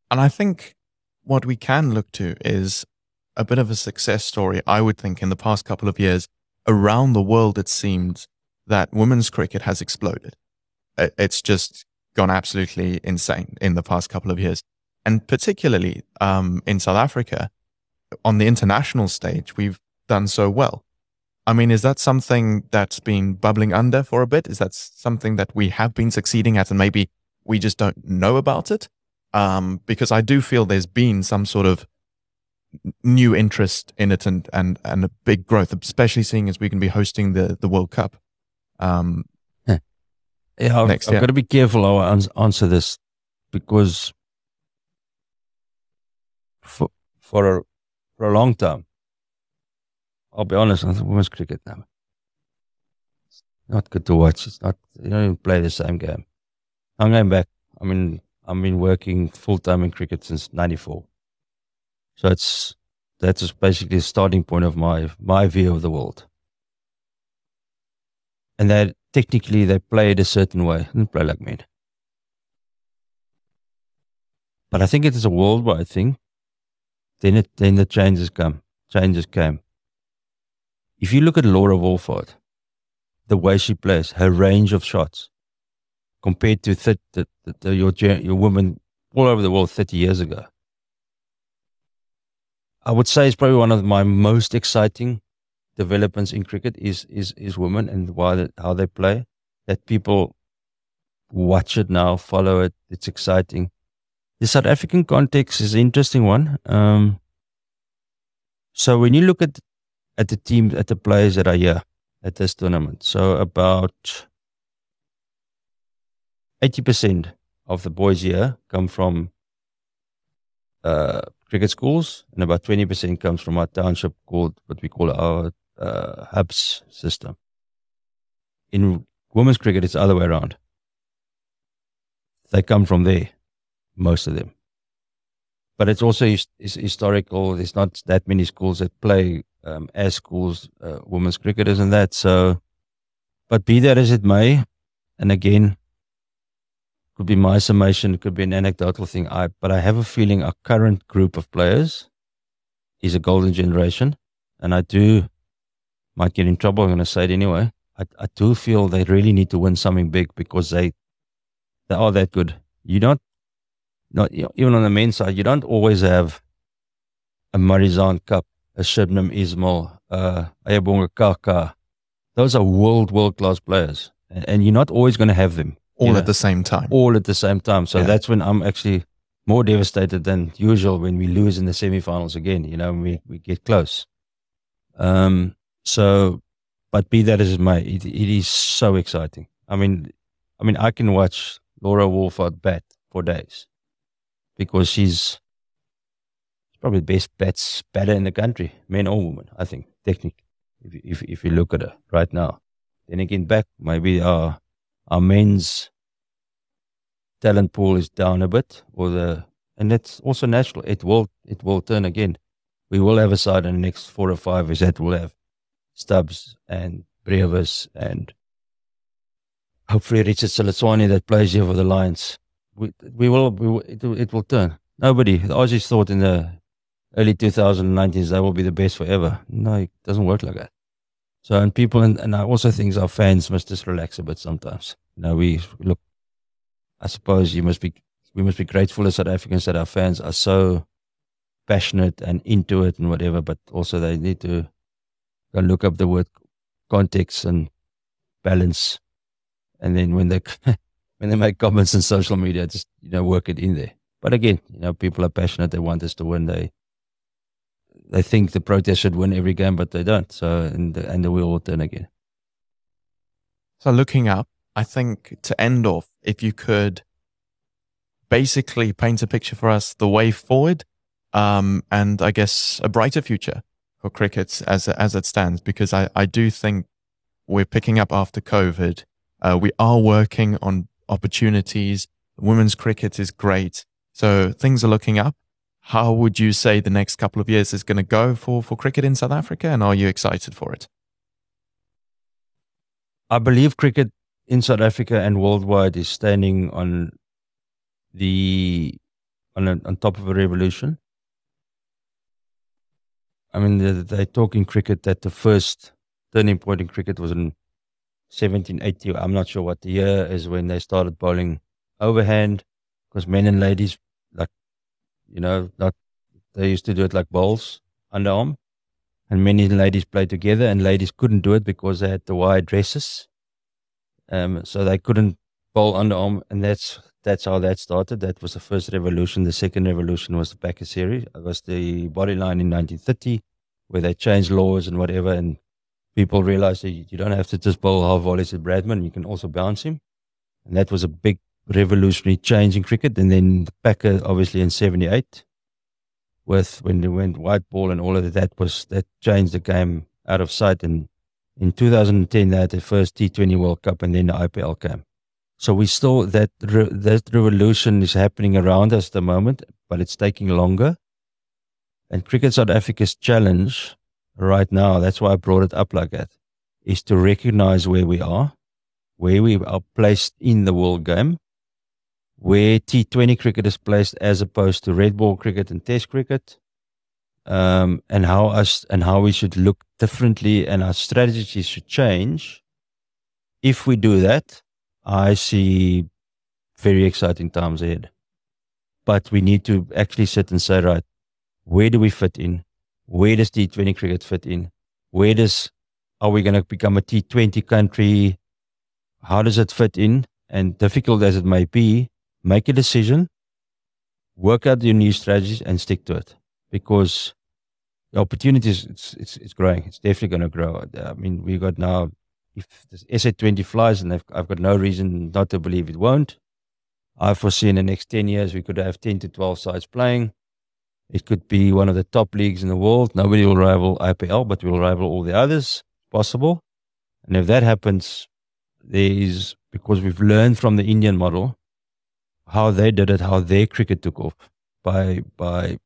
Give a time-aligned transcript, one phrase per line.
[0.10, 0.74] And I think
[1.24, 2.86] what we can look to is
[3.38, 6.27] a bit of a success story, I would think, in the past couple of years.
[6.67, 8.27] Around the world, it seems
[8.65, 10.36] that women's cricket has exploded.
[10.98, 14.63] It's just gone absolutely insane in the past couple of years.
[15.06, 17.50] And particularly um, in South Africa,
[18.25, 20.83] on the international stage, we've done so well.
[21.46, 24.48] I mean, is that something that's been bubbling under for a bit?
[24.48, 27.09] Is that something that we have been succeeding at and maybe
[27.46, 28.90] we just don't know about it?
[29.33, 31.88] Um, because I do feel there's been some sort of
[33.03, 36.80] new interest in it and, and, and a big growth, especially seeing as we can
[36.80, 38.18] be hosting the, the World Cup.
[38.80, 39.25] Um,
[40.60, 41.20] yeah, I've, next, I've yeah.
[41.20, 42.98] got to be careful how I answer this
[43.51, 44.12] because
[46.62, 47.62] for, for, a,
[48.18, 48.86] for a long time,
[50.34, 51.86] I'll be honest, on women's cricket now.
[53.27, 54.48] It's not good to watch.
[54.48, 56.25] It's not, you don't even play the same game.
[57.00, 57.48] I'm going back.
[57.80, 61.03] I mean, I've been working full time in cricket since 94.
[62.18, 62.75] So it's
[63.20, 66.25] that's basically the starting point of my my view of the world.
[68.60, 71.58] And that technically they play it a certain way and play like me.
[74.72, 76.18] But I think it is a worldwide thing.
[77.22, 78.62] Then it then the changes come.
[78.90, 79.60] Changes came.
[81.00, 82.36] If you look at Laura Wolvaardt,
[83.27, 85.30] the way she plays, her range of shots,
[86.24, 88.80] compared to th- the, the, the, your your woman
[89.14, 90.46] all over the world 30 years ago,
[92.87, 95.19] I would say it's probably one of my most exciting
[95.75, 99.25] developments in cricket is is is women and why the, how they play.
[99.67, 100.37] That people
[101.29, 102.73] watch it now, follow it.
[102.89, 103.71] It's exciting.
[104.39, 106.59] The South African context is an interesting one.
[106.65, 107.19] Um,
[108.71, 109.59] so when you look at
[110.17, 111.81] at the teams at the players that are here
[112.23, 114.27] at this tournament, so about
[116.61, 117.33] eighty percent
[117.65, 119.31] of the boys here come from
[120.85, 121.19] uh,
[121.50, 126.25] cricket schools, and about 20% comes from our township called what we call our uh,
[126.25, 127.38] hubs system.
[128.72, 130.57] In women's cricket, it's the other way around.
[132.51, 133.29] They come from there,
[133.96, 134.53] most of them.
[135.77, 137.55] But it's also his, historical.
[137.55, 142.14] There's not that many schools that play um, as schools, uh, women's cricketers and that.
[142.14, 142.62] So,
[143.48, 144.64] but be that as it may,
[145.20, 145.76] and again,
[147.18, 149.27] could be my summation, it could be an anecdotal thing.
[149.27, 152.12] I, but I have a feeling our current group of players
[153.01, 154.16] is a golden generation.
[154.60, 155.27] And I do,
[156.16, 156.84] might get in trouble.
[156.84, 157.72] I'm going to say it anyway.
[157.98, 160.94] I, I do feel they really need to win something big because they,
[161.90, 162.56] they are that good.
[162.84, 163.22] You don't,
[164.12, 166.44] not even on the men's side, you don't always have
[167.51, 171.74] a Marizanne Kapp, a Shabnim Ismail, uh, Ayabonga Khaka.
[172.36, 174.12] Those are world, world class players.
[174.30, 176.88] And, and you're not always going to have them all at the same time.
[176.92, 177.86] All at the same time.
[177.86, 178.05] So yeah.
[178.05, 179.03] that's when I'm actually
[179.46, 182.64] more devastated than usual when we lose in the semifinals again.
[182.64, 184.05] You know, we we get close.
[184.98, 186.42] Um, so
[186.92, 189.48] but be that as it may, it, it is so exciting.
[189.68, 190.12] I mean,
[190.60, 193.68] I mean, I can watch Laura Wolvaardt bat for days
[194.57, 195.40] because she's
[196.81, 199.50] probably the best bats batter in the country, men or women.
[199.57, 200.46] I think technically,
[200.81, 202.62] if if if you look at her right now,
[203.07, 204.60] then again back maybe our
[205.07, 205.89] our men's
[207.41, 209.46] talent pool is down a bit, or the
[209.77, 210.83] and that's also natural.
[210.87, 212.37] It will it will turn again.
[212.89, 215.33] We will have a side in the next four or five years that will have
[215.93, 218.33] Stubbs and Brevis and
[219.89, 222.37] hopefully Richard Salitswani that plays here for the Lions.
[222.75, 224.77] We, we will, we will it, it will turn.
[225.00, 226.51] Nobody, the Aussies thought in the
[227.15, 229.39] early 2019s they will be the best forever.
[229.50, 230.72] No, it doesn't work like that.
[231.48, 234.38] So, and people, and, and I also think our fans must just relax a bit
[234.38, 234.98] sometimes.
[235.16, 235.98] You know, we look,
[237.00, 237.94] I suppose you must be,
[238.33, 240.86] we must be grateful as South Africans that our fans are so
[241.66, 244.68] passionate and into it and whatever, but also they need to
[245.55, 246.27] go look up the word
[246.90, 247.70] context and
[248.44, 249.00] balance.
[249.79, 250.42] And then when they,
[251.20, 253.94] when they make comments on social media, just, you know, work it in there.
[254.22, 255.72] But again, you know, people are passionate.
[255.72, 256.48] They want us to win.
[256.48, 256.72] They,
[258.09, 260.31] they think the Proteas should win every game, but they don't.
[260.31, 262.07] So, and the, and the wheel will turn again.
[263.79, 267.03] So looking up, I think to end off, if you could
[268.29, 270.83] basically paint a picture for us the way forward,
[271.33, 273.63] um, and I guess a brighter future
[274.00, 276.85] for cricket as as it stands, because I, I do think
[277.48, 279.03] we're picking up after COVID.
[279.41, 282.07] Uh, we are working on opportunities.
[282.39, 285.35] Women's cricket is great, so things are looking up.
[285.91, 288.75] How would you say the next couple of years is going to go for, for
[288.75, 289.69] cricket in South Africa?
[289.69, 290.89] And are you excited for it?
[293.29, 294.11] I believe cricket
[294.47, 297.11] in South Africa and worldwide is standing on
[298.13, 298.95] the
[299.55, 300.97] on a, on top of a revolution.
[303.53, 305.93] I mean, they, they talk in cricket that the first
[306.33, 307.53] turning point in cricket was in
[308.35, 309.15] 1780.
[309.15, 311.61] I'm not sure what the year is when they started bowling
[312.01, 312.65] overhand
[313.09, 313.97] because men and ladies
[315.31, 315.94] you know, like
[316.53, 317.81] they used to do it like bowls
[318.13, 318.55] underarm,
[319.29, 322.66] and many ladies played together, and ladies couldn't do it because they had the wide
[322.66, 323.27] dresses,
[324.31, 325.37] um, so they couldn't
[325.74, 328.22] bowl underarm, and that's that's how that started.
[328.22, 329.44] That was the first revolution.
[329.44, 331.24] The second revolution was the Packer series.
[331.35, 333.42] It was the body line in 1930,
[333.90, 335.57] where they changed laws and whatever, and
[336.16, 339.03] people realized that you don't have to just bowl half volleys at Bradman.
[339.03, 340.00] You can also bounce him,
[340.66, 341.40] and that was a big
[341.74, 343.18] revolutionary change in cricket.
[343.18, 345.44] And then the Packer, obviously, in 78,
[346.46, 350.06] with when they went white ball and all of that, was that changed the game
[350.27, 350.84] out of sight.
[350.84, 351.10] And
[351.60, 355.03] in 2010, they had the first T20 World Cup, and then the IPL came.
[355.58, 360.00] So we still that re, that revolution is happening around us at the moment, but
[360.00, 360.98] it's taking longer.
[362.12, 363.96] And Cricket South Africa's challenge
[364.38, 366.30] right now, that's why I brought it up like that,
[366.86, 368.53] is to recognize where we are,
[369.18, 371.40] where we are placed in the world game,
[372.39, 376.57] where T20 cricket is placed as opposed to red ball cricket and test cricket,
[377.45, 382.63] um, and how us and how we should look differently and our strategies should change.
[383.63, 384.61] If we do that,
[385.03, 386.05] I see
[386.77, 388.11] very exciting times ahead.
[389.05, 391.03] But we need to actually sit and say, right,
[391.63, 392.63] where do we fit in?
[393.05, 394.69] Where does T20 cricket fit in?
[395.11, 395.71] Where does,
[396.19, 398.37] are we going to become a T20 country?
[399.23, 400.25] How does it fit in?
[400.50, 402.09] And difficult as it may be,
[402.48, 403.27] make a decision,
[404.36, 406.36] work out your new strategies, and stick to it
[406.72, 407.33] because
[408.14, 409.83] the opportunities it's it's, it's growing.
[409.86, 410.83] It's definitely going to grow.
[411.03, 412.12] I mean, we got now
[412.55, 416.38] if this SA20 flies, and I've, I've got no reason not to believe it won't.
[417.20, 420.31] I foresee in the next 10 years we could have 10 to 12 sides playing.
[421.10, 423.16] It could be one of the top leagues in the world.
[423.16, 426.62] Nobody will rival IPL, but we'll rival all the others possible.
[427.25, 428.27] And if that happens,
[428.83, 431.56] there is because we've learned from the Indian model
[432.50, 434.36] how they did it, how their cricket took off
[434.83, 435.77] by by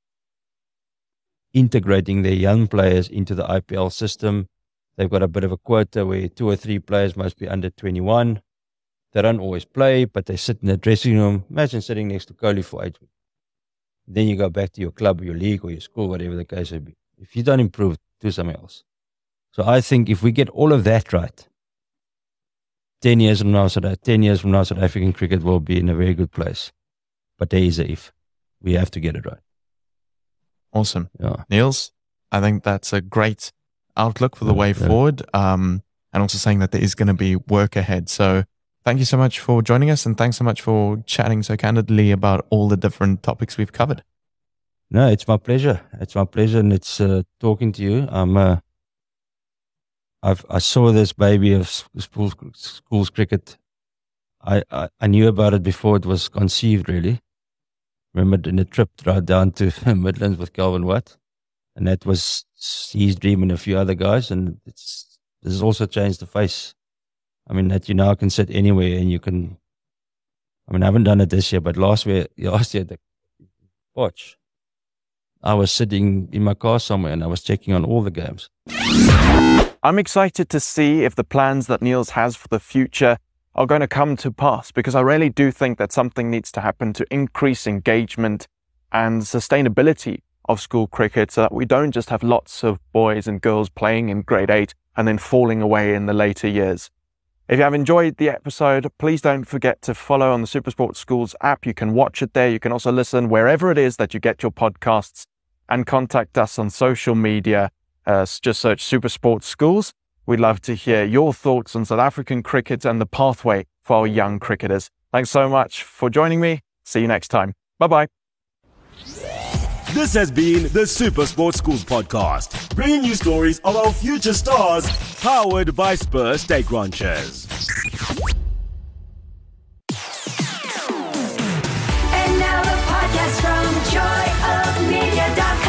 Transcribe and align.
integrating 1.54 2.21
their 2.21 2.34
young 2.34 2.67
players 2.67 3.08
into 3.10 3.36
the 3.36 3.43
IPL 3.43 3.91
system. 3.91 4.47
They've 4.95 5.10
got 5.10 5.24
a 5.24 5.28
bit 5.28 5.43
of 5.43 5.52
a 5.52 5.58
quota 5.58 6.06
where 6.06 6.28
two 6.30 6.50
or 6.50 6.56
three 6.56 6.80
players 6.80 7.15
must 7.15 7.38
be 7.38 7.47
under 7.47 7.69
21. 7.69 8.41
They 9.13 9.21
don't 9.21 9.39
always 9.39 9.65
play, 9.65 10.06
but 10.06 10.26
they 10.26 10.38
sit 10.38 10.60
in 10.62 10.67
the 10.67 10.78
dressing 10.78 11.17
room. 11.17 11.43
Imagine 11.50 11.82
sitting 11.82 12.08
next 12.08 12.26
to 12.26 12.34
Kohli 12.34 12.63
for 12.63 12.86
eight 12.86 13.00
weeks. 13.02 13.13
Then 14.08 14.28
you 14.28 14.36
go 14.36 14.50
back 14.50 14.71
to 14.74 14.82
your 14.82 14.91
club, 14.91 15.21
your 15.21 15.36
league, 15.36 15.65
or 15.65 15.71
your 15.71 15.82
school, 15.82 16.08
whatever 16.08 16.36
the 16.36 16.45
case 16.45 16.71
may 16.71 16.80
be. 16.80 16.95
If 17.17 17.36
you 17.36 17.43
don't 17.43 17.60
improve, 17.60 17.97
do 18.19 18.32
something 18.32 18.56
else. 18.56 18.84
So 19.52 19.63
I 19.65 19.82
think 19.82 20.10
if 20.10 20.24
we 20.24 20.32
get 20.32 20.50
all 20.50 20.71
of 20.71 20.84
that 20.86 21.12
right, 21.12 21.47
10 23.01 23.19
years 23.19 23.39
from 23.39 23.51
now, 23.51 23.67
South, 23.67 24.01
10 24.01 24.23
years 24.23 24.41
from 24.41 24.51
now, 24.51 24.63
South 24.63 24.77
African 24.77 25.13
cricket 25.13 25.43
will 25.43 25.59
be 25.59 25.79
in 25.79 25.89
a 25.89 25.95
very 25.95 26.13
good 26.13 26.31
place. 26.31 26.71
But 27.37 27.49
there 27.49 27.63
is 27.63 27.79
a 27.79 27.91
if. 27.91 28.11
We 28.61 28.73
have 28.73 28.91
to 28.91 28.99
get 28.99 29.15
it 29.15 29.25
right. 29.25 29.39
Awesome. 30.71 31.09
Yeah. 31.19 31.43
Niels, 31.49 31.91
I 32.31 32.39
think 32.39 32.63
that's 32.63 32.93
a 32.93 33.01
great 33.01 33.51
outlook 33.97 34.35
for 34.35 34.45
the 34.45 34.53
way 34.53 34.69
yeah. 34.69 34.87
forward. 34.87 35.23
Um, 35.33 35.83
and 36.13 36.21
also 36.21 36.37
saying 36.37 36.59
that 36.59 36.71
there 36.71 36.81
is 36.81 36.95
going 36.95 37.07
to 37.07 37.13
be 37.13 37.35
work 37.35 37.75
ahead. 37.75 38.09
So 38.09 38.43
thank 38.85 38.99
you 38.99 39.05
so 39.05 39.17
much 39.17 39.39
for 39.39 39.61
joining 39.61 39.89
us 39.89 40.05
and 40.05 40.17
thanks 40.17 40.37
so 40.37 40.43
much 40.43 40.61
for 40.61 40.97
chatting 41.05 41.41
so 41.41 41.57
candidly 41.57 42.11
about 42.11 42.45
all 42.49 42.67
the 42.67 42.77
different 42.77 43.23
topics 43.23 43.57
we've 43.57 43.71
covered. 43.71 44.03
No, 44.89 45.07
it's 45.07 45.27
my 45.27 45.37
pleasure. 45.37 45.81
It's 45.99 46.15
my 46.15 46.25
pleasure. 46.25 46.59
And 46.59 46.73
it's 46.73 46.99
uh, 46.99 47.23
talking 47.39 47.71
to 47.73 47.81
you. 47.81 48.07
I'm, 48.11 48.35
uh, 48.35 48.57
I've, 50.23 50.45
I 50.49 50.60
saw 50.60 50.91
this 50.91 51.13
baby 51.13 51.53
of 51.53 51.67
schools, 51.69 52.36
schools 52.53 53.10
cricket. 53.10 53.57
I, 54.43 54.63
I, 54.71 54.89
I 54.99 55.07
knew 55.07 55.27
about 55.27 55.53
it 55.53 55.63
before 55.63 55.97
it 55.97 56.05
was 56.05 56.29
conceived, 56.29 56.89
really. 56.89 57.21
Remember 58.13 58.49
in 58.49 58.60
a 58.60 58.65
trip 58.65 58.89
right 59.05 59.23
down 59.23 59.51
to 59.53 59.71
Midlands 59.95 60.38
with 60.38 60.53
Calvin 60.53 60.86
Watt. 60.86 61.17
And 61.75 61.88
that 61.88 62.05
was 62.05 62.45
his 62.91 63.15
dream 63.15 63.41
and 63.41 63.51
a 63.51 63.57
few 63.57 63.77
other 63.77 63.93
guys. 63.93 64.29
And 64.29 64.60
it's, 64.65 65.17
this 65.41 65.53
has 65.53 65.63
also 65.63 65.86
changed 65.86 66.19
the 66.19 66.27
face. 66.27 66.75
I 67.49 67.53
mean, 67.53 67.69
that 67.69 67.89
you 67.89 67.95
now 67.95 68.13
can 68.15 68.29
sit 68.29 68.49
anywhere 68.51 68.97
and 68.97 69.12
you 69.12 69.19
can. 69.19 69.57
I 70.67 70.73
mean, 70.73 70.84
I 70.84 70.86
haven't 70.86 71.03
done 71.03 71.21
it 71.21 71.29
this 71.29 71.51
year, 71.51 71.62
but 71.62 71.77
last 71.77 72.05
year, 72.05 72.27
last 72.38 72.73
year, 72.73 72.84
the 72.84 72.99
watch, 73.95 74.38
I 75.43 75.56
was 75.56 75.71
sitting 75.71 76.30
in 76.32 76.43
my 76.43 76.54
car 76.54 76.80
somewhere 76.80 77.13
and 77.13 77.23
I 77.23 77.27
was 77.27 77.41
checking 77.41 77.73
on 77.73 77.84
all 77.84 78.04
the 78.04 78.12
games. 78.12 78.49
I'm 79.84 79.97
excited 79.97 80.49
to 80.49 80.60
see 80.60 81.04
if 81.04 81.15
the 81.15 81.23
plans 81.23 81.65
that 81.67 81.82
Niels 81.82 82.12
has 82.12 82.36
for 82.36 82.47
the 82.47 82.60
future 82.60 83.17
are 83.56 83.65
going 83.65 83.82
to 83.82 83.88
come 83.88 84.15
to 84.17 84.32
pass 84.32 84.71
because 84.71 84.93
I 84.93 85.01
really 85.01 85.30
do 85.30 85.51
think 85.51 85.80
that 85.80 85.91
something 85.91 86.30
needs 86.30 86.51
to 86.54 86.62
happen 86.62 86.93
to 86.93 87.06
increase 87.12 87.65
engagement 87.65 88.47
and 88.91 89.23
sustainability 89.23 90.19
of 90.45 90.62
school 90.62 90.86
cricket 90.86 91.32
so 91.32 91.41
that 91.41 91.54
we 91.54 91.65
don't 91.65 91.91
just 91.91 92.10
have 92.10 92.21
lots 92.21 92.63
of 92.63 92.80
boys 92.91 93.27
and 93.27 93.41
girls 93.41 93.69
playing 93.69 94.10
in 94.10 94.21
grade 94.21 94.51
eight 94.51 94.75
and 94.95 95.08
then 95.08 95.17
falling 95.17 95.62
away 95.62 95.95
in 95.95 96.06
the 96.06 96.13
later 96.13 96.47
years. 96.47 96.91
If 97.47 97.58
you 97.58 97.63
have 97.63 97.73
enjoyed 97.73 98.17
the 98.17 98.30
episode, 98.30 98.88
please 98.97 99.21
don't 99.21 99.43
forget 99.43 99.82
to 99.82 99.93
follow 99.93 100.32
on 100.32 100.41
the 100.41 100.47
Supersport 100.47 100.95
Schools 100.95 101.36
app. 101.41 101.65
You 101.65 101.73
can 101.73 101.93
watch 101.93 102.21
it 102.21 102.34
there. 102.34 102.49
You 102.49 102.60
can 102.60 102.71
also 102.71 102.91
listen 102.91 103.27
wherever 103.27 103.71
it 103.71 103.77
is 103.77 103.97
that 103.97 104.13
you 104.13 104.19
get 104.19 104.43
your 104.43 104.51
podcasts 104.51 105.25
and 105.71 105.88
contact 105.88 106.38
us 106.38 106.60
on 106.60 106.69
social 106.69 107.15
media. 107.15 107.71
Uh, 108.05 108.25
just 108.41 108.60
search 108.60 108.84
Super 108.84 109.10
Sports 109.10 109.47
Schools. 109.47 109.93
We'd 110.25 110.39
love 110.39 110.62
to 110.62 110.75
hear 110.75 111.03
your 111.03 111.34
thoughts 111.34 111.75
on 111.75 111.86
South 111.86 111.99
African 111.99 112.43
cricket 112.43 112.86
and 112.86 113.01
the 113.01 113.05
pathway 113.05 113.65
for 113.81 113.97
our 113.97 114.07
young 114.07 114.38
cricketers. 114.38 114.89
Thanks 115.12 115.31
so 115.31 115.49
much 115.49 115.84
for 115.84 116.10
joining 116.10 116.39
me. 116.39 116.60
See 116.86 117.01
you 117.01 117.07
next 117.07 117.29
time. 117.29 117.53
Bye 117.79 117.88
bye. 117.88 118.07
This 119.93 120.13
has 120.13 120.31
been 120.31 120.67
the 120.71 120.86
Super 120.88 121.25
Sports 121.25 121.57
Schools 121.57 121.84
podcast, 121.84 122.75
bringing 122.75 123.03
you 123.03 123.15
stories 123.15 123.60
of 123.60 123.75
our 123.75 123.91
future 123.91 124.34
stars, 124.34 124.86
powered 125.21 125.75
by 125.75 125.95
Spurs 125.95 126.41
Steak 126.41 126.71
Ranches. 126.71 127.47
And 132.13 132.39
now 132.39 132.62
the 132.62 132.77
podcast 132.88 133.41
from 133.41 133.65
joyofmedia.com. 133.91 135.61